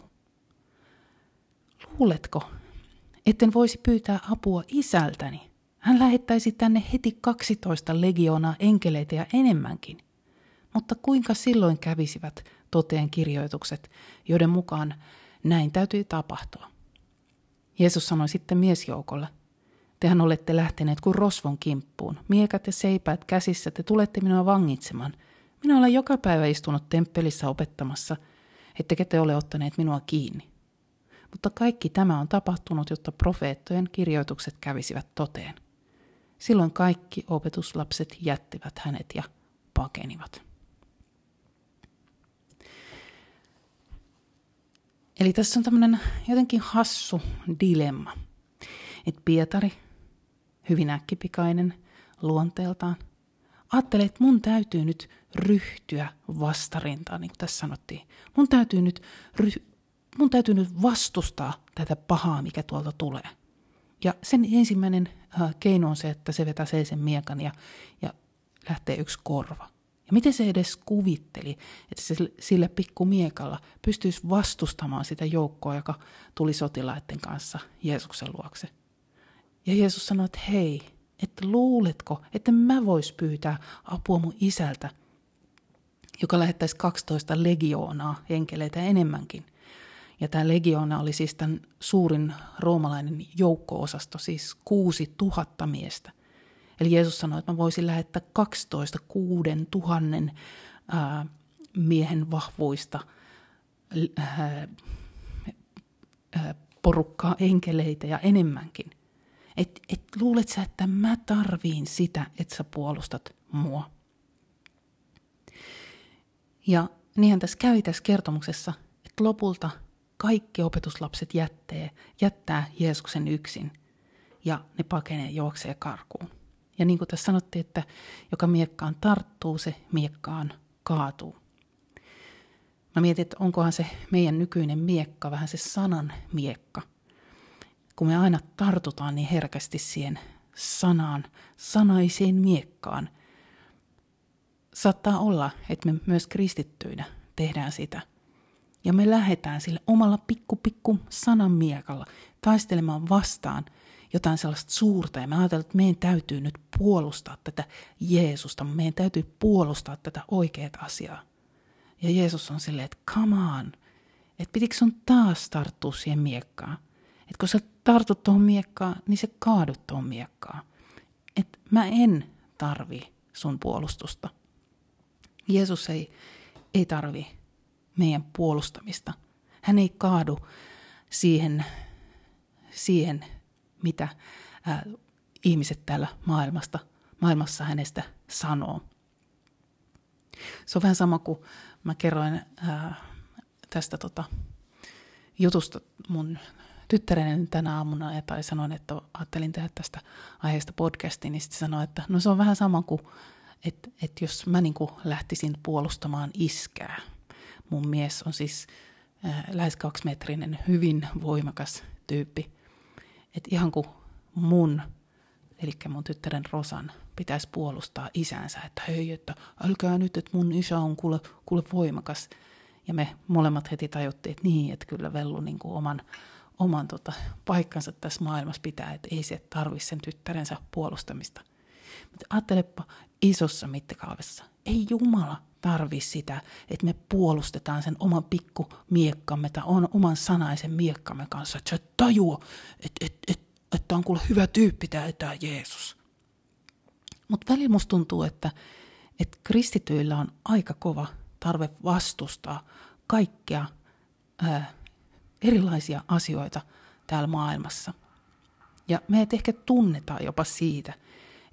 Luuletko, 1.99 2.50
etten 3.26 3.52
voisi 3.54 3.78
pyytää 3.83 4.21
apua 4.30 4.62
isältäni? 4.69 5.50
Hän 5.78 5.99
lähettäisi 5.99 6.52
tänne 6.52 6.83
heti 6.92 7.19
12 7.21 8.00
legioonaa 8.00 8.54
enkeleitä 8.59 9.14
ja 9.14 9.26
enemmänkin. 9.33 9.99
Mutta 10.75 10.95
kuinka 10.95 11.35
silloin 11.35 11.78
kävisivät 11.78 12.45
toteen 12.71 13.11
kirjoitukset, 13.11 13.90
joiden 14.28 14.50
mukaan 14.50 14.95
näin 15.42 15.73
täytyy 15.73 16.04
tapahtua? 16.04 16.66
Jeesus 17.78 18.06
sanoi 18.06 18.28
sitten 18.28 18.59
miesjoukolle, 18.59 19.28
Tehän 20.00 20.20
olette 20.20 20.56
lähteneet 20.56 21.00
kuin 21.00 21.14
rosvon 21.14 21.59
kimppuun. 21.59 22.18
Miekat 22.28 22.66
ja 22.66 22.73
seipäät 22.73 23.25
käsissä 23.25 23.70
te 23.70 23.82
tulette 23.82 24.20
minua 24.20 24.44
vangitsemaan. 24.44 25.12
Minä 25.62 25.78
olen 25.78 25.92
joka 25.92 26.18
päivä 26.18 26.47
istunut 26.47 26.88
temppelissä 26.88 27.49
opettamassa, 27.49 28.16
ettekä 28.80 29.04
te 29.04 29.20
ole 29.20 29.37
ottaneet 29.37 29.78
minua 29.78 30.00
kiinni. 30.06 30.50
Mutta 31.30 31.50
kaikki 31.50 31.88
tämä 31.88 32.20
on 32.20 32.28
tapahtunut, 32.28 32.90
jotta 32.90 33.12
profeettojen 33.12 33.88
kirjoitukset 33.92 34.56
kävisivät 34.61 35.06
toteen. 35.14 35.54
Silloin 36.38 36.70
kaikki 36.70 37.25
opetuslapset 37.28 38.16
jättivät 38.20 38.78
hänet 38.78 39.06
ja 39.14 39.23
pakenivat. 39.75 40.42
Eli 45.21 45.33
tässä 45.33 45.61
on 45.61 45.65
tämmöinen 45.65 46.00
jotenkin 46.29 46.61
hassu 46.61 47.23
dilemma. 47.61 48.12
Että 49.07 49.21
Pietari, 49.25 49.73
hyvin 50.69 50.91
äkkipikainen 50.91 51.75
luonteeltaan, 52.23 52.97
ajattelee, 53.73 54.07
että 54.07 54.25
mun 54.25 54.41
täytyy 54.41 54.85
nyt 54.85 55.11
ryhtyä 55.35 56.09
vastarintaan, 56.29 57.21
niin 57.21 57.29
kuin 57.31 57.39
tässä 57.39 57.59
sanottiin. 57.59 58.00
Mun 58.37 58.49
täytyy 58.49 58.83
nyt, 58.83 59.03
ry- 59.41 59.62
mun 60.19 60.31
täytyy 60.31 60.55
nyt 60.55 60.83
vastustaa 60.83 61.65
tätä 61.75 61.97
pahaa, 61.97 62.43
mikä 62.43 62.62
tuolta 62.62 62.93
tulee. 62.93 63.29
Ja 64.05 64.15
sen 64.23 64.47
ensimmäinen 64.53 65.09
äh, 65.41 65.55
keino 65.61 65.89
on 65.89 65.97
se, 65.97 66.11
että 66.11 66.33
se 66.33 66.47
vetää 66.47 66.67
sen 66.67 66.99
miekan 66.99 67.41
ja, 67.41 67.53
ja 68.03 68.15
lähtee 68.69 68.97
yksi 68.97 69.19
korva. 69.23 69.69
Ja 70.11 70.14
miten 70.14 70.33
se 70.33 70.49
edes 70.50 70.76
kuvitteli, 70.76 71.50
että 71.90 72.02
se 72.02 72.14
sillä 72.40 72.69
pikkumiekalla 72.69 73.61
pystyisi 73.83 74.21
vastustamaan 74.29 75.05
sitä 75.05 75.25
joukkoa, 75.25 75.75
joka 75.75 75.95
tuli 76.35 76.52
sotilaiden 76.52 77.21
kanssa 77.21 77.59
Jeesuksen 77.83 78.29
luokse. 78.38 78.69
Ja 79.67 79.75
Jeesus 79.75 80.07
sanoi, 80.07 80.25
että 80.25 80.40
hei, 80.49 80.83
että 81.23 81.47
luuletko, 81.47 82.23
että 82.35 82.52
mä 82.52 82.87
vois 82.87 83.12
pyytää 83.12 83.59
apua 83.85 84.19
mun 84.19 84.35
isältä, 84.40 84.90
joka 86.23 86.38
lähettäisi 86.38 86.76
12 86.76 87.43
legioonaa 87.43 88.25
enkeleitä 88.29 88.81
enemmänkin. 88.81 89.47
Ja 90.21 90.29
tämä 90.29 90.49
legioona 90.49 91.00
oli 91.00 91.12
siis 91.12 91.35
tämän 91.35 91.61
suurin 91.81 92.35
roomalainen 92.59 93.26
joukko-osasto, 93.38 94.19
siis 94.19 94.55
kuusi 94.64 95.14
tuhatta 95.17 95.67
miestä. 95.67 96.12
Eli 96.80 96.92
Jeesus 96.92 97.18
sanoi, 97.18 97.38
että 97.38 97.52
mä 97.52 97.58
voisin 97.58 97.87
lähettää 97.87 98.22
12 98.32 98.99
kuuden 99.08 99.66
tuhannen 99.70 100.32
miehen 101.76 102.30
vahvuista 102.30 103.00
ää, 104.18 104.68
ää, 106.37 106.54
porukkaa 106.82 107.37
enkeleitä 107.38 108.06
ja 108.06 108.18
enemmänkin. 108.18 108.90
Et, 109.56 109.80
et 109.88 110.02
luulet 110.20 110.49
sä, 110.49 110.62
että 110.62 110.87
mä 110.87 111.16
tarviin 111.26 111.87
sitä, 111.87 112.26
että 112.38 112.56
sä 112.56 112.64
puolustat 112.64 113.34
mua. 113.52 113.90
Ja 116.66 116.88
niinhän 117.16 117.40
tässä 117.40 117.58
kävi 117.58 117.82
tässä 117.82 118.02
kertomuksessa, 118.02 118.72
että 119.06 119.25
lopulta 119.25 119.70
kaikki 120.16 120.62
opetuslapset 120.62 121.34
jättee, 121.34 121.90
jättää 122.20 122.70
Jeesuksen 122.78 123.28
yksin 123.28 123.72
ja 124.44 124.64
ne 124.78 124.84
pakenee 124.84 125.30
juoksee 125.30 125.75
karkuun. 125.75 126.29
Ja 126.80 126.87
niin 126.87 126.99
kuin 126.99 127.08
tässä 127.08 127.25
sanottiin, 127.25 127.66
että 127.66 127.82
joka 128.30 128.46
miekkaan 128.46 128.96
tarttuu, 129.00 129.58
se 129.58 129.75
miekkaan 129.92 130.52
kaatuu. 130.82 131.37
Mä 132.96 133.02
mietin, 133.02 133.22
että 133.22 133.37
onkohan 133.40 133.72
se 133.72 133.87
meidän 134.10 134.38
nykyinen 134.38 134.78
miekka 134.78 135.30
vähän 135.30 135.49
se 135.49 135.56
sanan 135.56 136.12
miekka. 136.32 136.82
Kun 137.96 138.06
me 138.06 138.16
aina 138.16 138.38
tartutaan 138.56 139.14
niin 139.14 139.28
herkästi 139.28 139.78
siihen 139.78 140.18
sanaan, 140.56 141.25
sanaiseen 141.56 142.34
miekkaan. 142.34 143.08
Saattaa 144.75 145.18
olla, 145.18 145.50
että 145.68 145.92
me 145.92 146.00
myös 146.06 146.26
kristittyinä 146.26 147.04
tehdään 147.37 147.72
sitä. 147.72 148.00
Ja 148.84 148.92
me 148.92 149.10
lähdetään 149.10 149.60
sille 149.60 149.80
omalla 149.87 150.18
pikku 150.18 150.56
pikku 150.56 150.99
sanan 151.08 151.50
miekalla 151.50 152.06
taistelemaan 152.40 153.08
vastaan 153.08 153.64
jotain 154.12 154.38
sellaista 154.38 154.73
suurta. 154.73 155.21
Ja 155.21 155.26
me 155.26 155.37
ajatellaan, 155.37 155.61
että 155.61 155.76
meidän 155.76 155.97
täytyy 155.97 156.40
nyt 156.40 156.59
puolustaa 156.79 157.37
tätä 157.45 157.64
Jeesusta. 158.00 158.64
Meidän 158.64 158.95
täytyy 158.95 159.35
puolustaa 159.38 159.97
tätä 159.97 160.23
oikeaa 160.31 160.71
asiaa. 160.79 161.23
Ja 162.02 162.11
Jeesus 162.11 162.50
on 162.50 162.61
silleen, 162.61 162.85
että 162.85 162.99
come 163.14 163.37
on, 163.37 163.73
että 164.38 164.52
pitikö 164.52 164.75
sun 164.75 164.95
taas 165.07 165.50
tarttua 165.50 165.93
siihen 165.93 166.19
miekkaan. 166.19 166.79
Että 167.21 167.37
kun 167.38 167.49
sä 167.49 167.59
tartut 167.85 168.23
tuohon 168.23 168.43
miekkaan, 168.43 168.97
niin 169.07 169.19
se 169.19 169.29
kaadut 169.38 169.87
tuohon 169.87 170.07
miekkaan. 170.07 170.62
Että 171.37 171.59
mä 171.71 171.87
en 171.87 172.31
tarvi 172.59 173.12
sun 173.33 173.59
puolustusta. 173.59 174.29
Jeesus 175.49 175.90
ei, 175.90 176.12
ei 176.75 176.87
tarvi 176.87 177.26
meidän 177.97 178.25
puolustamista. 178.33 179.12
Hän 179.62 179.79
ei 179.79 179.88
kaadu 179.88 180.38
siihen, 181.11 181.64
siihen 182.71 183.25
mitä 183.82 184.08
ää, 184.66 184.82
ihmiset 185.44 185.87
täällä 185.87 186.08
maailmasta, 186.26 186.78
maailmassa 187.20 187.64
hänestä 187.64 188.02
sanoo. 188.28 188.80
Se 190.66 190.78
on 190.78 190.82
vähän 190.82 190.96
sama 190.96 191.18
kuin 191.18 191.38
mä 191.84 191.94
kerroin 191.94 192.40
ää, 192.56 192.94
tästä 193.70 193.99
tota, 193.99 194.25
jutusta 195.38 195.80
mun 196.08 196.38
tyttäreni 196.88 197.46
tänä 197.46 197.76
aamuna, 197.76 198.22
tai 198.22 198.42
sanoin, 198.42 198.72
että 198.72 198.94
ajattelin 199.14 199.52
tehdä 199.52 199.68
tästä 199.75 200.00
aiheesta 200.38 200.72
podcastin, 200.72 201.32
niin 201.32 201.40
sitten 201.40 201.58
sanoin, 201.58 201.84
että 201.84 202.02
no 202.08 202.20
se 202.20 202.28
on 202.28 202.38
vähän 202.38 202.56
sama 202.56 202.82
kuin, 202.82 203.00
että, 203.64 203.90
että 204.02 204.25
jos 204.25 204.46
mä 204.46 204.60
niin 204.60 204.75
kuin 204.75 204.90
lähtisin 205.04 205.56
puolustamaan 205.62 206.30
iskää. 206.34 207.00
Mun 207.70 207.88
mies 207.88 208.22
on 208.22 208.32
siis 208.32 208.66
ää, 209.25 209.44
lähes 209.52 209.76
kaksimetrinen, 209.76 210.58
hyvin 210.68 211.08
voimakas 211.22 211.84
tyyppi. 212.06 212.60
Että 213.34 213.49
ihan 213.52 213.70
kuin 213.70 213.87
mun, 214.34 214.82
eli 215.58 215.72
mun 215.88 216.04
tyttären 216.04 216.42
Rosan, 216.52 216.92
pitäisi 217.16 217.49
puolustaa 217.52 218.10
isänsä, 218.14 218.60
että 218.60 218.82
hei, 218.88 219.12
että 219.12 219.34
älkää 219.64 219.99
nyt, 219.99 220.16
että 220.16 220.30
mun 220.34 220.52
isä 220.52 220.78
on 220.78 220.96
kuule, 220.96 221.20
kuule 221.46 221.62
voimakas. 221.72 222.28
Ja 222.88 222.94
me 222.94 223.16
molemmat 223.28 223.70
heti 223.70 223.88
tajuttiin, 223.88 224.30
että 224.30 224.42
niin, 224.44 224.72
että 224.72 224.87
kyllä 224.87 225.12
Vellu 225.12 225.40
niin 225.40 225.58
kuin 225.58 225.75
oman, 225.75 226.00
oman 226.58 226.88
tota, 226.88 227.12
paikkansa 227.44 227.92
tässä 227.92 228.25
maailmassa 228.25 228.62
pitää, 228.62 228.94
että 228.94 229.08
ei 229.12 229.22
se 229.22 229.42
tarvitse 229.50 229.88
sen 229.88 230.00
tyttärensä 230.04 230.56
puolustamista. 230.70 231.40
Mutta 232.10 232.26
ajattelepa 232.30 232.84
isossa 233.23 233.66
mittakaavassa. 233.66 234.45
Ei 234.66 234.86
Jumala 234.90 235.43
tarvi 235.60 236.00
sitä, 236.00 236.42
että 236.68 236.86
me 236.86 236.94
puolustetaan 237.08 237.82
sen 237.82 237.96
oman 238.00 238.25
pikku 238.25 238.68
miekkamme 238.90 239.50
tai 239.50 239.62
on 239.66 239.88
oman 239.94 240.16
sanaisen 240.16 240.70
miekkamme 240.70 241.26
kanssa. 241.30 241.58
Että 241.58 241.70
sä 241.70 241.78
tajua, 241.96 242.40
että, 242.80 243.06
että, 243.06 243.18
että, 243.28 243.46
että 243.75 243.96
on 243.96 244.04
kuule 244.04 244.20
hyvä 244.28 244.46
tyyppi 244.46 244.88
tämä, 244.88 245.34
Jeesus. 245.40 245.96
Mutta 247.28 247.52
välillä 247.52 247.68
musta 247.68 247.88
tuntuu, 247.88 248.23
että, 248.23 248.50
että 249.20 249.38
kristityillä 249.42 250.18
on 250.18 250.28
aika 250.44 250.75
kova 250.75 251.06
tarve 251.40 251.70
vastustaa 251.84 252.66
kaikkea 253.06 253.66
ää, 254.42 254.73
erilaisia 255.42 256.04
asioita 256.08 256.60
täällä 257.06 257.26
maailmassa. 257.26 257.94
Ja 258.88 259.02
meidät 259.08 259.32
ehkä 259.32 259.52
tunnetaan 259.52 260.25
jopa 260.25 260.44
siitä, 260.44 260.94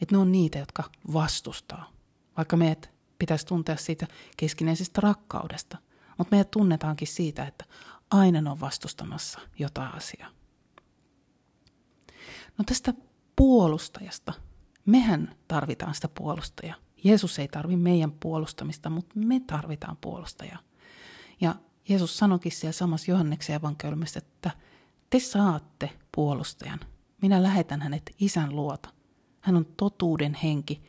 että 0.01 0.15
ne 0.15 0.17
on 0.17 0.31
niitä, 0.31 0.59
jotka 0.59 0.83
vastustaa. 1.13 1.91
Vaikka 2.37 2.57
meidät 2.57 2.96
pitäisi 3.19 3.45
tuntea 3.45 3.77
siitä 3.77 4.08
keskinäisestä 4.38 5.01
rakkaudesta. 5.01 5.77
Mutta 6.17 6.36
meidät 6.36 6.51
tunnetaankin 6.51 7.08
siitä, 7.08 7.45
että 7.45 7.65
aina 8.12 8.51
on 8.51 8.60
vastustamassa 8.60 9.39
jotain 9.60 9.95
asiaa. 9.95 10.30
No 12.58 12.63
tästä 12.65 12.93
puolustajasta– 13.36 14.34
Mehän 14.88 15.36
tarvitaan 15.47 15.95
sitä 15.95 16.08
puolustajaa. 16.08 16.75
Jeesus 17.03 17.39
ei 17.39 17.47
tarvi 17.47 17.75
meidän 17.75 18.12
puolustamista, 18.12 18.89
mutta 18.89 19.19
me 19.19 19.39
tarvitaan 19.39 19.97
puolustajaa. 20.01 20.60
Ja 21.41 21.56
Jeesus 21.89 22.17
sanoikin 22.17 22.51
siellä 22.51 22.71
samassa 22.71 23.12
Johanneksen 23.12 23.56
evankeliumissa, 23.56 24.17
että 24.19 24.51
te 25.10 25.19
saatte 25.19 25.89
puolustajan. 26.15 26.80
Minä 27.21 27.43
lähetän 27.43 27.82
hänet 27.82 28.15
isän 28.19 28.56
luota. 28.56 28.89
Hän 29.41 29.56
on 29.56 29.65
totuuden 29.65 30.34
henki. 30.43 30.82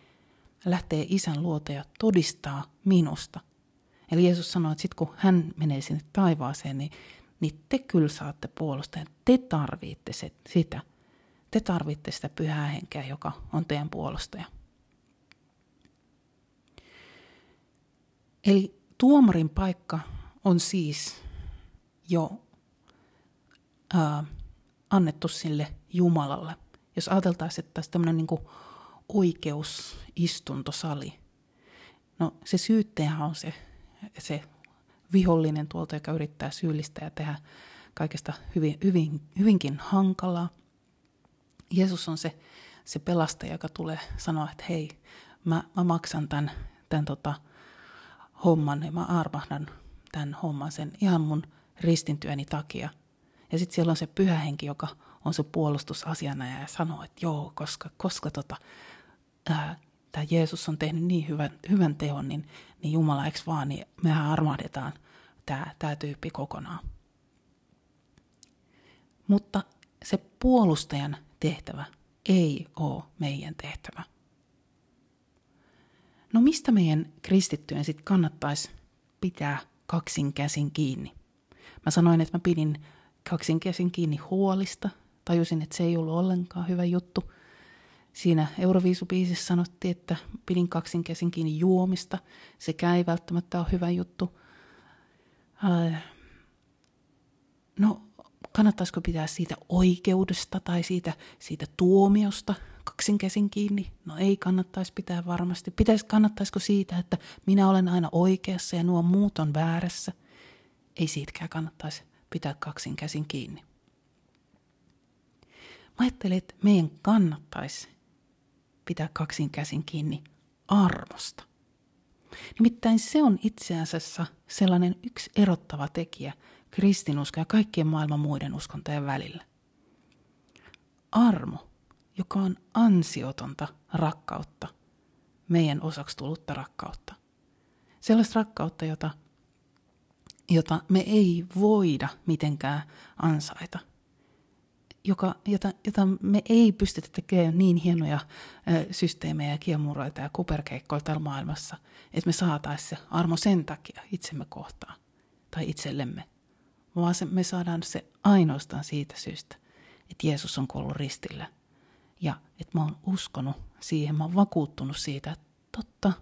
Lähtee 0.64 1.06
isän 1.08 1.42
luota 1.42 1.72
ja 1.72 1.84
todistaa 1.98 2.64
minusta. 2.84 3.40
Eli 4.12 4.24
Jeesus 4.24 4.52
sanoi, 4.52 4.72
että 4.72 4.82
sitten 4.82 4.96
kun 4.96 5.14
hän 5.16 5.52
menee 5.56 5.80
sinne 5.80 6.02
taivaaseen, 6.12 6.78
niin, 6.78 6.90
niin 7.40 7.60
te 7.68 7.78
kyllä 7.78 8.08
saatte 8.08 8.48
puolustajan. 8.48 9.06
Te 9.24 9.38
tarvitte 9.38 10.12
se, 10.12 10.32
sitä. 10.48 10.80
Te 11.50 11.60
tarvitte 11.60 12.10
sitä 12.10 12.28
pyhää 12.28 12.66
henkeä, 12.66 13.06
joka 13.06 13.32
on 13.52 13.64
teidän 13.64 13.90
puolustaja. 13.90 14.44
Eli 18.44 18.80
tuomarin 18.98 19.48
paikka 19.48 19.98
on 20.44 20.60
siis 20.60 21.16
jo 22.08 22.40
ää, 23.94 24.24
annettu 24.90 25.28
sille 25.28 25.74
Jumalalle. 25.92 26.54
Jos 26.96 27.08
ajateltaisiin, 27.08 27.64
että 27.64 27.82
tämmöinen 27.90 28.16
niin 28.16 28.26
oikeusistuntosali. 29.08 31.14
No 32.18 32.34
se 32.44 32.58
syyttäjä 32.58 33.12
on 33.20 33.34
se, 33.34 33.54
se 34.18 34.42
vihollinen 35.12 35.68
tuolta, 35.68 35.96
joka 35.96 36.12
yrittää 36.12 36.50
syyllistää 36.50 37.06
ja 37.06 37.10
tehdä 37.10 37.38
kaikesta 37.94 38.32
hyvin, 38.54 38.78
hyvin, 38.84 39.20
hyvinkin 39.38 39.78
hankalaa. 39.78 40.48
Jeesus 41.70 42.08
on 42.08 42.18
se, 42.18 42.38
se 42.84 42.98
pelastaja, 42.98 43.52
joka 43.52 43.68
tulee 43.68 43.98
sanoa, 44.16 44.50
että 44.50 44.64
hei, 44.68 44.88
mä, 45.44 45.64
mä 45.76 45.84
maksan 45.84 46.28
tämän, 46.28 46.50
tämän 46.88 47.04
tota, 47.04 47.34
homman 48.44 48.82
ja 48.82 48.92
mä 48.92 49.04
armahdan 49.04 49.66
tämän 50.12 50.34
homman 50.34 50.72
sen 50.72 50.92
ihan 51.00 51.20
mun 51.20 51.42
ristintyöni 51.80 52.44
takia. 52.44 52.88
Ja 53.52 53.58
sitten 53.58 53.74
siellä 53.74 53.90
on 53.90 53.96
se 53.96 54.06
pyhä 54.06 54.38
henki, 54.38 54.66
joka 54.66 54.88
on 55.24 55.34
se 55.34 55.42
puolustusasiana 55.42 56.60
ja 56.60 56.66
sanoo, 56.66 57.02
että 57.02 57.26
joo, 57.26 57.52
koska, 57.54 57.90
koska 57.96 58.30
tota, 58.30 58.56
tämä 60.12 60.26
Jeesus 60.30 60.68
on 60.68 60.78
tehnyt 60.78 61.04
niin 61.04 61.28
hyvän, 61.28 61.50
hyvän 61.70 61.94
teon, 61.94 62.28
niin, 62.28 62.48
niin 62.82 62.92
Jumala, 62.92 63.24
eikö 63.24 63.38
vaan, 63.46 63.68
niin 63.68 63.86
mehän 64.02 64.26
armahdetaan 64.26 64.92
tämä 65.78 65.96
tyyppi 65.98 66.30
kokonaan. 66.30 66.84
Mutta 69.28 69.62
se 70.04 70.18
puolustajan 70.40 71.16
tehtävä 71.40 71.84
ei 72.28 72.66
ole 72.76 73.02
meidän 73.18 73.54
tehtävä. 73.54 74.02
No 76.32 76.40
mistä 76.40 76.72
meidän 76.72 77.12
kristittyjen 77.22 77.84
sitten 77.84 78.04
kannattaisi 78.04 78.70
pitää 79.20 79.58
kaksin 79.86 80.32
käsin 80.32 80.70
kiinni? 80.70 81.14
Mä 81.86 81.90
sanoin, 81.90 82.20
että 82.20 82.38
mä 82.38 82.40
pidin 82.42 82.84
kaksin 83.30 83.60
käsin 83.60 83.90
kiinni 83.90 84.16
huolista. 84.16 84.90
Tajusin, 85.24 85.62
että 85.62 85.76
se 85.76 85.84
ei 85.84 85.96
ollut 85.96 86.14
ollenkaan 86.14 86.68
hyvä 86.68 86.84
juttu. 86.84 87.32
Siinä 88.18 88.46
Euroviisubiisissä 88.58 89.46
sanottiin, 89.46 89.90
että 89.90 90.16
pidin 90.46 90.68
kaksin 90.68 91.04
kiinni 91.30 91.58
juomista. 91.58 92.18
Sekään 92.58 92.96
ei 92.96 93.06
välttämättä 93.06 93.58
ole 93.58 93.66
hyvä 93.72 93.90
juttu. 93.90 94.38
Äh, 95.64 96.04
no 97.78 98.02
kannattaisiko 98.52 99.00
pitää 99.00 99.26
siitä 99.26 99.56
oikeudesta 99.68 100.60
tai 100.60 100.82
siitä, 100.82 101.12
siitä 101.38 101.66
tuomiosta 101.76 102.54
kaksin 102.84 103.50
kiinni? 103.50 103.92
No 104.04 104.16
ei 104.16 104.36
kannattaisi 104.36 104.92
pitää 104.92 105.26
varmasti. 105.26 105.70
Pitäisi, 105.70 106.06
kannattaisiko 106.06 106.58
siitä, 106.58 106.98
että 106.98 107.18
minä 107.46 107.68
olen 107.68 107.88
aina 107.88 108.08
oikeassa 108.12 108.76
ja 108.76 108.82
nuo 108.82 109.02
muut 109.02 109.38
on 109.38 109.54
väärässä? 109.54 110.12
Ei 110.96 111.06
siitäkään 111.06 111.48
kannattaisi 111.48 112.02
pitää 112.30 112.54
kaksin 112.58 112.96
käsin 112.96 113.24
kiinni. 113.28 113.62
ajattelin, 115.98 116.38
että 116.38 116.54
meidän 116.62 116.90
kannattaisi 117.02 117.97
pitää 118.88 119.08
kaksin 119.12 119.50
käsin 119.50 119.84
kiinni 119.84 120.24
armosta. 120.68 121.44
Nimittäin 122.58 122.98
se 122.98 123.22
on 123.22 123.38
itse 123.42 123.80
asiassa 123.80 124.26
sellainen 124.46 124.94
yksi 125.02 125.30
erottava 125.36 125.88
tekijä 125.88 126.32
kristinuskon 126.70 127.40
ja 127.40 127.44
kaikkien 127.44 127.86
maailman 127.86 128.20
muiden 128.20 128.54
uskontojen 128.54 129.06
välillä. 129.06 129.44
Armo, 131.12 131.68
joka 132.18 132.38
on 132.38 132.56
ansiotonta 132.74 133.68
rakkautta, 133.92 134.68
meidän 135.48 135.82
osaksi 135.82 136.16
tullutta 136.16 136.54
rakkautta. 136.54 137.14
Sellaista 138.00 138.40
rakkautta, 138.40 138.84
jota, 138.84 139.10
jota 140.50 140.80
me 140.88 141.00
ei 141.00 141.44
voida 141.60 142.08
mitenkään 142.26 142.82
ansaita– 143.22 143.78
joka, 145.08 145.34
jota, 145.46 145.72
jota 145.86 146.06
me 146.22 146.42
ei 146.48 146.72
pystytä 146.72 147.08
tekemään 147.12 147.58
niin 147.58 147.76
hienoja 147.76 148.18
ö, 148.70 148.92
systeemejä 148.92 149.50
ja 149.50 149.58
kiemuroita 149.58 150.20
ja 150.20 150.30
kuperkeikkoja 150.32 151.00
täällä 151.00 151.22
maailmassa, 151.22 151.76
että 152.12 152.28
me 152.28 152.32
saataisiin 152.32 152.88
se 152.88 152.96
armo 153.10 153.36
sen 153.36 153.64
takia 153.64 154.02
itsemme 154.12 154.46
kohtaan 154.48 154.96
tai 155.50 155.70
itsellemme, 155.70 156.24
vaan 156.96 157.14
se, 157.14 157.24
me 157.24 157.42
saadaan 157.42 157.82
se 157.82 158.04
ainoastaan 158.24 158.84
siitä 158.84 159.14
syystä, 159.18 159.56
että 160.10 160.26
Jeesus 160.26 160.58
on 160.58 160.68
kuollut 160.68 160.96
ristillä. 160.96 161.46
Ja 162.20 162.34
että 162.60 162.78
mä 162.78 162.84
oon 162.84 162.96
uskonut 163.06 163.56
siihen, 163.80 164.14
mä 164.14 164.24
oon 164.24 164.34
vakuuttunut 164.34 164.96
siitä, 164.96 165.32
että 165.32 165.44
totta, 165.76 166.12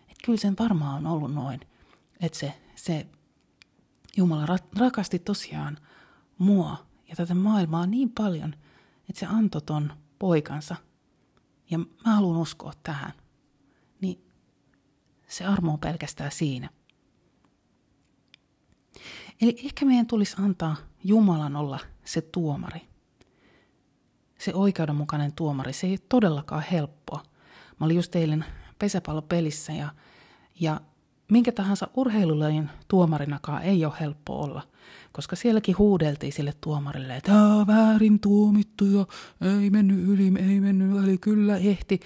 että 0.00 0.24
kyllä 0.24 0.38
sen 0.38 0.56
varmaan 0.58 1.06
on 1.06 1.12
ollut 1.12 1.34
noin, 1.34 1.60
että 2.20 2.38
se, 2.38 2.54
se 2.76 3.06
Jumala 4.16 4.58
rakasti 4.78 5.18
tosiaan 5.18 5.78
mua 6.38 6.91
ja 7.12 7.16
tätä 7.16 7.34
maailmaa 7.34 7.86
niin 7.86 8.10
paljon, 8.10 8.54
että 9.08 9.20
se 9.20 9.26
antoi 9.26 9.62
ton 9.62 9.92
poikansa. 10.18 10.76
Ja 11.70 11.78
mä 11.78 12.14
haluan 12.14 12.36
uskoa 12.36 12.72
tähän. 12.82 13.12
Niin 14.00 14.26
se 15.28 15.44
armo 15.44 15.72
on 15.72 15.78
pelkästään 15.78 16.32
siinä. 16.32 16.68
Eli 19.40 19.56
ehkä 19.64 19.84
meidän 19.84 20.06
tulisi 20.06 20.36
antaa 20.38 20.76
Jumalan 21.04 21.56
olla 21.56 21.78
se 22.04 22.20
tuomari. 22.20 22.80
Se 24.38 24.54
oikeudenmukainen 24.54 25.32
tuomari. 25.32 25.72
Se 25.72 25.86
ei 25.86 25.92
ole 25.92 25.98
todellakaan 26.08 26.64
helppoa. 26.72 27.22
Mä 27.80 27.86
olin 27.86 27.96
just 27.96 28.16
eilen 28.16 28.44
pesäpallopelissä 28.78 29.72
ja, 29.72 29.94
ja 30.60 30.80
minkä 31.32 31.52
tahansa 31.52 31.88
urheilulajin 31.96 32.70
tuomarinakaan 32.88 33.62
ei 33.62 33.84
ole 33.84 33.94
helppo 34.00 34.42
olla, 34.42 34.62
koska 35.12 35.36
sielläkin 35.36 35.78
huudeltiin 35.78 36.32
sille 36.32 36.52
tuomarille, 36.60 37.16
että 37.16 37.32
väärin 37.66 38.20
tuomittu 38.20 38.84
ja 38.84 39.06
ei 39.60 39.70
mennyt 39.70 40.08
yli, 40.08 40.32
ei 40.48 40.60
mennyt 40.60 41.04
yli, 41.04 41.18
kyllä 41.18 41.56
ehti. 41.56 42.00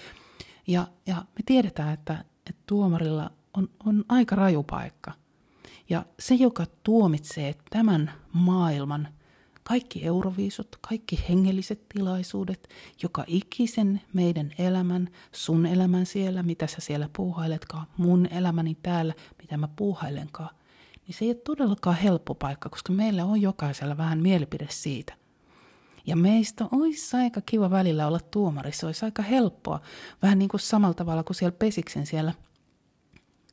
Ja, 0.67 0.87
ja 1.07 1.17
me 1.17 1.43
tiedetään, 1.47 1.95
että, 1.95 2.25
että 2.51 2.63
tuomarilla 2.67 3.31
on, 3.55 3.69
on 3.87 4.05
aika 4.09 4.37
raju 4.37 4.63
paikka. 4.63 5.13
Ja 5.91 6.05
se, 6.19 6.35
joka 6.35 6.67
tuomitsee 6.83 7.55
tämän 7.71 8.13
maailman 8.33 9.09
kaikki 9.69 10.05
euroviisut, 10.05 10.79
kaikki 10.89 11.25
hengelliset 11.29 11.89
tilaisuudet, 11.89 12.69
joka 13.03 13.25
ikisen 13.27 14.01
meidän 14.13 14.53
elämän, 14.59 15.09
sun 15.33 15.67
elämän 15.67 16.07
siellä, 16.07 16.43
mitä 16.43 16.67
sä 16.67 16.77
siellä 16.81 17.09
puuhailetkaan, 17.17 17.87
mun 17.97 18.27
elämäni 18.27 18.77
täällä, 18.83 19.15
mitä 19.43 19.57
mä 19.57 19.69
puuhailenkaan, 19.77 20.51
niin 21.07 21.15
se 21.15 21.25
ei 21.25 21.29
ole 21.29 21.35
todellakaan 21.45 21.97
helppo 21.97 22.35
paikka, 22.35 22.69
koska 22.69 22.93
meillä 22.93 23.25
on 23.25 23.43
jokaisella 23.43 23.97
vähän 23.97 24.19
mielipide 24.19 24.67
siitä. 24.71 25.15
Ja 26.07 26.17
meistä 26.17 26.69
olisi 26.73 27.17
aika 27.17 27.41
kiva 27.41 27.71
välillä 27.71 28.07
olla 28.07 28.21
tuomari, 28.21 28.73
se 28.73 28.87
olisi 28.87 29.05
aika 29.05 29.23
helppoa. 29.23 29.81
Vähän 30.23 30.39
niin 30.39 30.49
kuin 30.49 30.61
samalla 30.61 30.95
tavalla 30.95 31.25
kuin 31.25 31.37
siellä 31.37 31.57
Pesiksen 31.59 32.07
siellä 32.07 32.33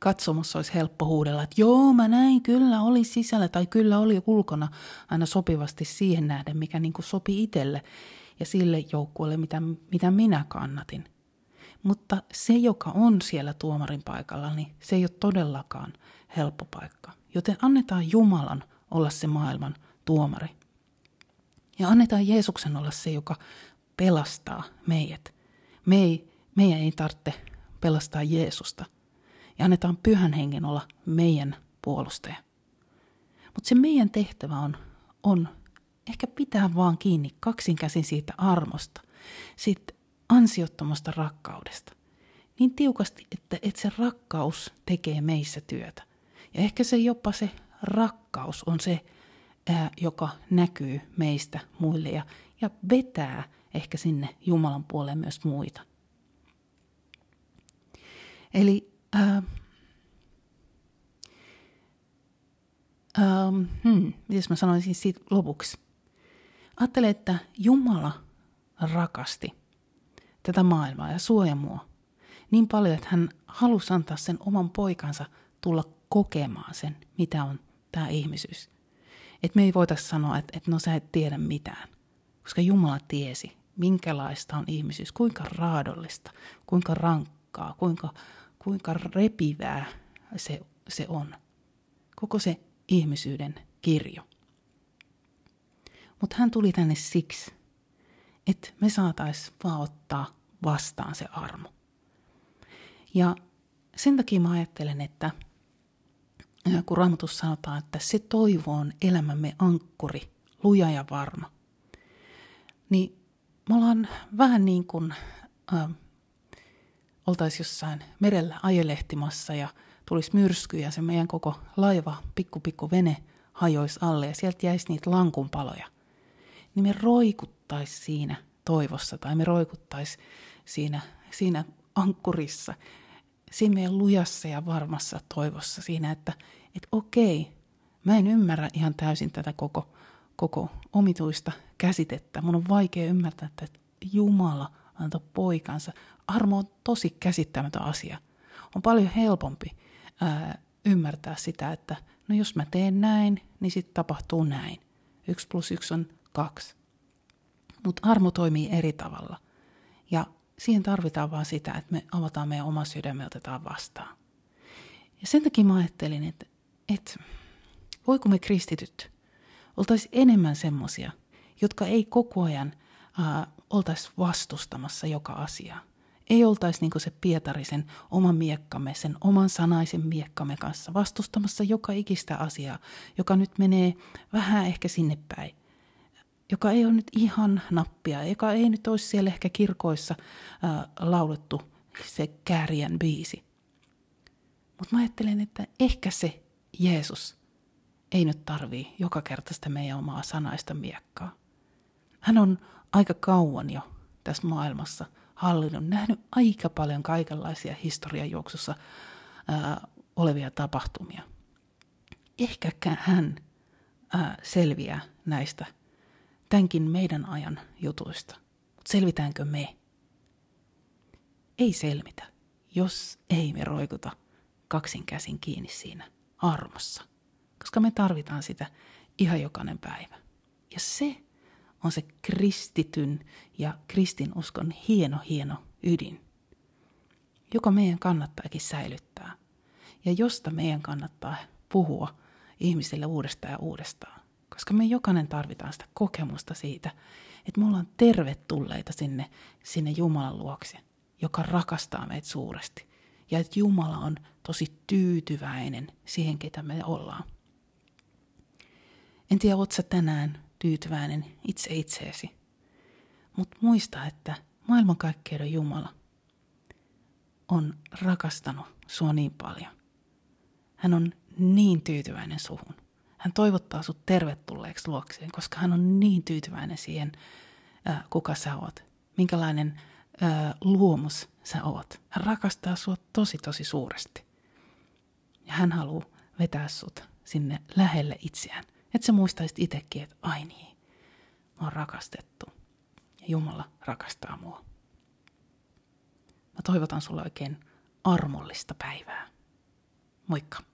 katsomossa 0.04 0.58
olisi 0.58 0.74
helppo 0.74 1.06
huudella, 1.06 1.42
että 1.42 1.60
joo, 1.60 1.92
mä 1.92 2.08
näin, 2.08 2.42
kyllä 2.42 2.82
oli 2.82 3.04
sisällä 3.04 3.48
tai 3.48 3.66
kyllä 3.66 3.98
oli 3.98 4.22
ulkona 4.26 4.68
aina 5.10 5.26
sopivasti 5.26 5.84
siihen 5.84 6.26
nähden, 6.26 6.56
mikä 6.56 6.80
niin 6.80 6.92
kuin 6.92 7.04
sopi 7.04 7.42
itselle 7.42 7.82
ja 8.40 8.46
sille 8.46 8.84
joukkueelle, 8.92 9.36
mitä, 9.36 9.62
mitä 9.92 10.10
minä 10.10 10.44
kannatin. 10.48 11.04
Mutta 11.82 12.22
se, 12.32 12.52
joka 12.52 12.90
on 12.90 13.22
siellä 13.22 13.54
tuomarin 13.54 14.02
paikalla, 14.04 14.54
niin 14.54 14.74
se 14.80 14.96
ei 14.96 15.02
ole 15.02 15.08
todellakaan 15.20 15.92
helppo 16.36 16.64
paikka. 16.64 17.12
Joten 17.34 17.56
annetaan 17.62 18.10
Jumalan 18.10 18.64
olla 18.90 19.10
se 19.10 19.26
maailman 19.26 19.74
tuomari. 20.04 20.48
Ja 21.78 21.88
annetaan 21.88 22.28
Jeesuksen 22.28 22.76
olla 22.76 22.90
se, 22.90 23.10
joka 23.10 23.36
pelastaa 23.96 24.62
meidät. 24.86 25.34
Me 25.86 25.96
ei, 25.96 26.28
meidän 26.54 26.78
ei 26.78 26.92
tarvitse 26.92 27.34
pelastaa 27.80 28.22
Jeesusta, 28.22 28.84
ja 29.58 29.64
annetaan 29.64 29.96
pyhän 29.96 30.32
hengen 30.32 30.64
olla 30.64 30.88
meidän 31.06 31.56
puolustaja. 31.82 32.36
Mutta 33.44 33.68
se 33.68 33.74
meidän 33.74 34.10
tehtävä 34.10 34.58
on, 34.58 34.76
on 35.22 35.48
ehkä 36.08 36.26
pitää 36.26 36.74
vaan 36.74 36.98
kiinni 36.98 37.30
kaksin 37.40 37.76
käsin 37.76 38.04
siitä 38.04 38.34
armosta, 38.38 39.00
siitä 39.56 39.94
ansiottomasta 40.28 41.12
rakkaudesta. 41.16 41.92
Niin 42.58 42.74
tiukasti, 42.74 43.26
että, 43.32 43.58
että 43.62 43.80
se 43.80 43.92
rakkaus 43.98 44.72
tekee 44.86 45.20
meissä 45.20 45.60
työtä. 45.60 46.02
Ja 46.54 46.60
ehkä 46.60 46.84
se 46.84 46.96
jopa 46.96 47.32
se 47.32 47.50
rakkaus 47.82 48.64
on 48.64 48.80
se, 48.80 49.04
ää, 49.68 49.90
joka 50.00 50.28
näkyy 50.50 51.00
meistä 51.16 51.60
muille 51.78 52.08
ja, 52.08 52.26
ja 52.60 52.70
vetää 52.90 53.44
ehkä 53.74 53.98
sinne 53.98 54.36
Jumalan 54.46 54.84
puoleen 54.84 55.18
myös 55.18 55.44
muita. 55.44 55.80
Eli 58.54 58.93
Äh, 59.14 59.36
ähm, 63.18 63.62
hmm, 63.84 64.12
mitäs 64.28 64.48
mä 64.50 64.56
sanoisin 64.56 64.94
siitä 64.94 65.20
lopuksi? 65.30 65.78
Ajattele, 66.76 67.08
että 67.08 67.38
Jumala 67.58 68.12
rakasti 68.92 69.54
tätä 70.42 70.62
maailmaa 70.62 71.12
ja 71.12 71.18
suoja 71.18 71.54
mua 71.54 71.94
niin 72.50 72.68
paljon, 72.68 72.94
että 72.94 73.08
hän 73.10 73.28
halusi 73.46 73.92
antaa 73.92 74.16
sen 74.16 74.38
oman 74.40 74.70
poikansa 74.70 75.24
tulla 75.60 75.84
kokemaan 76.08 76.74
sen, 76.74 76.96
mitä 77.18 77.44
on 77.44 77.60
tämä 77.92 78.08
ihmisyys. 78.08 78.70
Että 79.42 79.56
me 79.56 79.62
ei 79.62 79.74
voitaisiin 79.74 80.08
sanoa, 80.08 80.38
että, 80.38 80.52
että 80.56 80.70
no 80.70 80.78
sä 80.78 80.94
et 80.94 81.12
tiedä 81.12 81.38
mitään, 81.38 81.88
koska 82.42 82.60
Jumala 82.60 82.98
tiesi, 83.08 83.56
minkälaista 83.76 84.56
on 84.56 84.64
ihmisyys, 84.66 85.12
kuinka 85.12 85.44
raadollista, 85.44 86.30
kuinka 86.66 86.94
rankkaa, 86.94 87.74
kuinka 87.78 88.08
kuinka 88.64 88.92
repivää 88.92 89.86
se, 90.36 90.60
se 90.88 91.06
on. 91.08 91.34
Koko 92.16 92.38
se 92.38 92.60
ihmisyyden 92.88 93.54
kirjo. 93.82 94.22
Mutta 96.20 96.36
hän 96.38 96.50
tuli 96.50 96.72
tänne 96.72 96.94
siksi, 96.94 97.52
että 98.46 98.68
me 98.80 98.90
saataisiin 98.90 99.56
vaan 99.64 99.80
ottaa 99.80 100.26
vastaan 100.64 101.14
se 101.14 101.24
armo. 101.24 101.68
Ja 103.14 103.36
sen 103.96 104.16
takia 104.16 104.40
mä 104.40 104.50
ajattelen, 104.50 105.00
että 105.00 105.30
kun 106.86 106.96
Raamatussa 106.96 107.40
sanotaan, 107.40 107.78
että 107.78 107.98
se 107.98 108.18
toivo 108.18 108.72
on 108.72 108.92
elämämme 109.02 109.54
ankkuri, 109.58 110.32
luja 110.62 110.90
ja 110.90 111.04
varma, 111.10 111.50
niin 112.90 113.18
me 113.68 113.74
ollaan 113.74 114.08
vähän 114.38 114.64
niin 114.64 114.84
kuin 114.84 115.14
äh, 115.74 115.88
oltaisiin 117.26 117.60
jossain 117.60 118.04
merellä 118.20 118.60
ajelehtimassa 118.62 119.54
ja 119.54 119.68
tulisi 120.06 120.30
myrsky 120.34 120.78
ja 120.78 120.90
se 120.90 121.02
meidän 121.02 121.28
koko 121.28 121.54
laiva, 121.76 122.16
pikku 122.34 122.60
pikku 122.60 122.90
vene, 122.90 123.16
hajoisi 123.52 123.98
alle 124.02 124.26
ja 124.26 124.34
sieltä 124.34 124.66
jäisi 124.66 124.88
niitä 124.88 125.10
lankunpaloja. 125.10 125.86
Niin 126.74 126.82
me 126.82 126.94
roikuttaisi 127.02 128.04
siinä 128.04 128.36
toivossa 128.64 129.18
tai 129.18 129.36
me 129.36 129.44
roikuttaisi 129.44 130.18
siinä, 130.64 131.00
siinä 131.30 131.64
ankkurissa, 131.94 132.74
siinä 133.50 133.74
meidän 133.74 133.98
lujassa 133.98 134.48
ja 134.48 134.66
varmassa 134.66 135.20
toivossa 135.34 135.82
siinä, 135.82 136.10
että, 136.10 136.32
että 136.76 136.88
okei, 136.92 137.52
mä 138.04 138.18
en 138.18 138.26
ymmärrä 138.26 138.68
ihan 138.72 138.94
täysin 138.94 139.32
tätä 139.32 139.52
koko, 139.52 139.88
koko 140.36 140.70
omituista 140.92 141.52
käsitettä. 141.78 142.42
Mun 142.42 142.54
on 142.54 142.68
vaikea 142.68 143.06
ymmärtää, 143.06 143.46
että 143.46 143.78
Jumala 144.12 144.70
antoi 144.94 145.20
poikansa 145.34 145.92
armo 146.26 146.58
on 146.58 146.64
tosi 146.84 147.10
käsittämätön 147.10 147.82
asia. 147.82 148.18
On 148.76 148.82
paljon 148.82 149.06
helpompi 149.06 149.76
ää, 150.20 150.58
ymmärtää 150.84 151.36
sitä, 151.36 151.72
että 151.72 151.96
no 152.28 152.34
jos 152.34 152.56
mä 152.56 152.66
teen 152.70 153.00
näin, 153.00 153.40
niin 153.60 153.70
sitten 153.70 153.94
tapahtuu 153.94 154.44
näin. 154.44 154.80
Yksi 155.28 155.48
plus 155.48 155.70
yksi 155.70 155.94
on 155.94 156.06
kaksi. 156.32 156.74
Mutta 157.84 158.08
armo 158.10 158.30
toimii 158.30 158.70
eri 158.70 158.92
tavalla. 158.92 159.36
Ja 160.10 160.26
siihen 160.58 160.82
tarvitaan 160.82 161.30
vaan 161.30 161.44
sitä, 161.44 161.72
että 161.72 161.92
me 161.92 162.04
avataan 162.12 162.48
meidän 162.48 162.66
oma 162.66 162.84
sydämme 162.84 163.22
ja 163.22 163.26
otetaan 163.26 163.64
vastaan. 163.64 164.16
Ja 165.20 165.26
sen 165.26 165.42
takia 165.42 165.64
mä 165.64 165.76
ajattelin, 165.76 166.24
että, 166.24 166.46
että 166.88 167.14
voiko 168.06 168.28
me 168.28 168.38
kristityt 168.38 169.12
oltaisiin 169.76 170.10
enemmän 170.12 170.56
semmosia, 170.56 171.12
jotka 171.60 171.86
ei 171.86 172.04
koko 172.04 172.42
ajan 172.42 172.72
äh, 173.20 173.46
oltaisi 173.70 174.10
vastustamassa 174.18 175.06
joka 175.06 175.32
asiaa. 175.32 175.80
Ei 176.30 176.44
oltaisi 176.44 176.80
niin 176.80 176.90
se 176.96 177.12
Pietarisen 177.20 177.84
oman 178.10 178.36
miekkamme, 178.36 178.94
sen 178.94 179.16
oman 179.20 179.48
sanaisen 179.48 180.06
miekkamme 180.06 180.56
kanssa 180.56 180.94
vastustamassa 180.94 181.64
joka 181.64 181.92
ikistä 181.92 182.36
asiaa, 182.36 182.78
joka 183.18 183.36
nyt 183.36 183.58
menee 183.58 183.94
vähän 184.32 184.66
ehkä 184.66 184.88
sinne 184.88 185.18
päin. 185.36 185.56
Joka 186.52 186.70
ei 186.70 186.84
ole 186.84 186.92
nyt 186.92 187.10
ihan 187.12 187.62
nappia, 187.70 188.24
joka 188.24 188.52
ei 188.52 188.68
nyt 188.68 188.86
olisi 188.86 189.08
siellä 189.08 189.30
ehkä 189.30 189.48
kirkoissa 189.48 190.14
äh, 190.64 190.86
laulettu 191.00 191.62
se 192.06 192.26
kääriän 192.44 192.98
biisi. 192.98 193.44
Mutta 194.78 194.96
mä 194.96 194.98
ajattelen, 194.98 195.40
että 195.40 195.66
ehkä 195.80 196.10
se 196.10 196.42
Jeesus 196.78 197.36
ei 198.12 198.24
nyt 198.24 198.44
tarvii 198.44 198.94
joka 198.98 199.22
kerta 199.22 199.54
sitä 199.54 199.68
meidän 199.68 199.98
omaa 199.98 200.22
sanaista 200.22 200.74
miekkaa. 200.74 201.34
Hän 202.20 202.38
on 202.38 202.58
aika 202.92 203.14
kauan 203.14 203.70
jo 203.70 203.80
tässä 204.24 204.46
maailmassa 204.46 205.04
hallinnut, 205.34 205.86
nähnyt 205.86 206.20
aika 206.32 206.68
paljon 206.68 207.02
kaikenlaisia 207.02 207.74
historiajuoksussa 207.74 208.74
ää, 209.48 209.86
olevia 210.16 210.50
tapahtumia. 210.50 211.22
Ehkä 212.38 212.96
hän 212.98 213.36
ää, 214.12 214.36
selviää 214.42 215.00
näistä 215.26 215.66
tämänkin 216.48 216.82
meidän 216.82 217.24
ajan 217.26 217.60
jutuista. 217.80 218.36
Mutta 218.76 218.92
selvitäänkö 218.92 219.44
me? 219.44 219.76
Ei 221.58 221.72
selvitä, 221.72 222.26
jos 222.74 223.18
ei 223.30 223.52
me 223.52 223.64
roikuta 223.64 224.10
kaksin 224.68 225.06
käsin 225.06 225.40
kiinni 225.40 225.68
siinä 225.68 226.10
armossa. 226.38 227.04
Koska 227.58 227.80
me 227.80 227.90
tarvitaan 227.90 228.42
sitä 228.42 228.66
ihan 229.18 229.40
jokainen 229.42 229.78
päivä. 229.78 230.16
Ja 230.74 230.80
se 230.80 231.23
on 231.84 231.92
se 231.92 232.02
kristityn 232.22 233.20
ja 233.58 233.74
kristinuskon 233.88 234.70
hieno, 234.70 235.18
hieno 235.28 235.56
ydin, 235.82 236.20
joka 237.54 237.70
meidän 237.70 237.98
kannattaakin 237.98 238.60
säilyttää 238.60 239.32
ja 240.04 240.12
josta 240.12 240.50
meidän 240.50 240.82
kannattaa 240.82 241.36
puhua 241.68 242.14
ihmisille 242.60 243.06
uudestaan 243.06 243.52
ja 243.52 243.58
uudestaan. 243.58 244.20
Koska 244.48 244.74
me 244.74 244.84
jokainen 244.84 245.28
tarvitaan 245.28 245.72
sitä 245.72 245.88
kokemusta 245.94 246.54
siitä, 246.54 246.90
että 247.38 247.60
me 247.60 247.66
ollaan 247.66 247.88
tervetulleita 247.96 248.92
sinne, 248.92 249.30
sinne 249.62 249.90
Jumalan 249.90 250.38
luokse, 250.38 250.78
joka 251.22 251.42
rakastaa 251.42 252.06
meitä 252.06 252.28
suuresti. 252.28 252.86
Ja 253.30 253.38
että 253.38 253.58
Jumala 253.58 253.98
on 253.98 254.16
tosi 254.42 254.66
tyytyväinen 254.86 255.92
siihen, 256.04 256.38
ketä 256.38 256.62
me 256.62 256.84
ollaan. 256.84 257.24
En 259.30 259.38
tiedä, 259.38 259.56
ootko 259.56 259.82
tänään 259.82 260.43
tyytyväinen 260.64 261.24
itse 261.48 261.74
itseesi. 261.74 262.30
Mutta 263.36 263.56
muista, 263.60 264.06
että 264.06 264.34
maailmankaikkeuden 264.68 265.52
Jumala 265.52 265.94
on 267.48 267.74
rakastanut 268.02 268.66
sua 268.86 269.12
niin 269.12 269.34
paljon. 269.42 269.70
Hän 270.76 270.94
on 270.94 271.12
niin 271.38 271.82
tyytyväinen 271.82 272.38
suhun. 272.38 272.74
Hän 273.18 273.32
toivottaa 273.32 273.82
sut 273.82 274.06
tervetulleeksi 274.06 274.88
luokseen, 274.88 275.30
koska 275.32 275.58
hän 275.58 275.72
on 275.72 276.00
niin 276.00 276.22
tyytyväinen 276.22 276.78
siihen, 276.78 277.12
äh, 277.88 278.04
kuka 278.10 278.34
sä 278.34 278.56
oot. 278.56 278.84
Minkälainen 279.16 279.80
äh, 280.22 280.54
luomus 280.60 281.28
sä 281.42 281.64
oot. 281.64 282.00
Hän 282.08 282.24
rakastaa 282.24 282.76
sua 282.76 282.96
tosi 283.12 283.38
tosi 283.38 283.64
suuresti. 283.64 284.24
Ja 285.46 285.52
hän 285.52 285.72
haluaa 285.72 286.06
vetää 286.38 286.68
sut 286.68 287.08
sinne 287.24 287.58
lähelle 287.76 288.16
itseään. 288.20 288.64
Että 288.94 289.06
sä 289.06 289.12
muistaisit 289.12 289.58
itsekin, 289.58 290.02
että 290.02 290.16
ai 290.22 290.44
niin, 290.44 290.76
mä 291.60 291.66
oon 291.66 291.72
rakastettu. 291.72 292.46
Ja 293.20 293.26
Jumala 293.28 293.70
rakastaa 293.80 294.36
mua. 294.36 294.64
Mä 296.52 296.60
toivotan 296.64 297.00
sulle 297.00 297.22
oikein 297.22 297.60
armollista 298.04 298.74
päivää. 298.74 299.28
Moikka! 300.26 300.73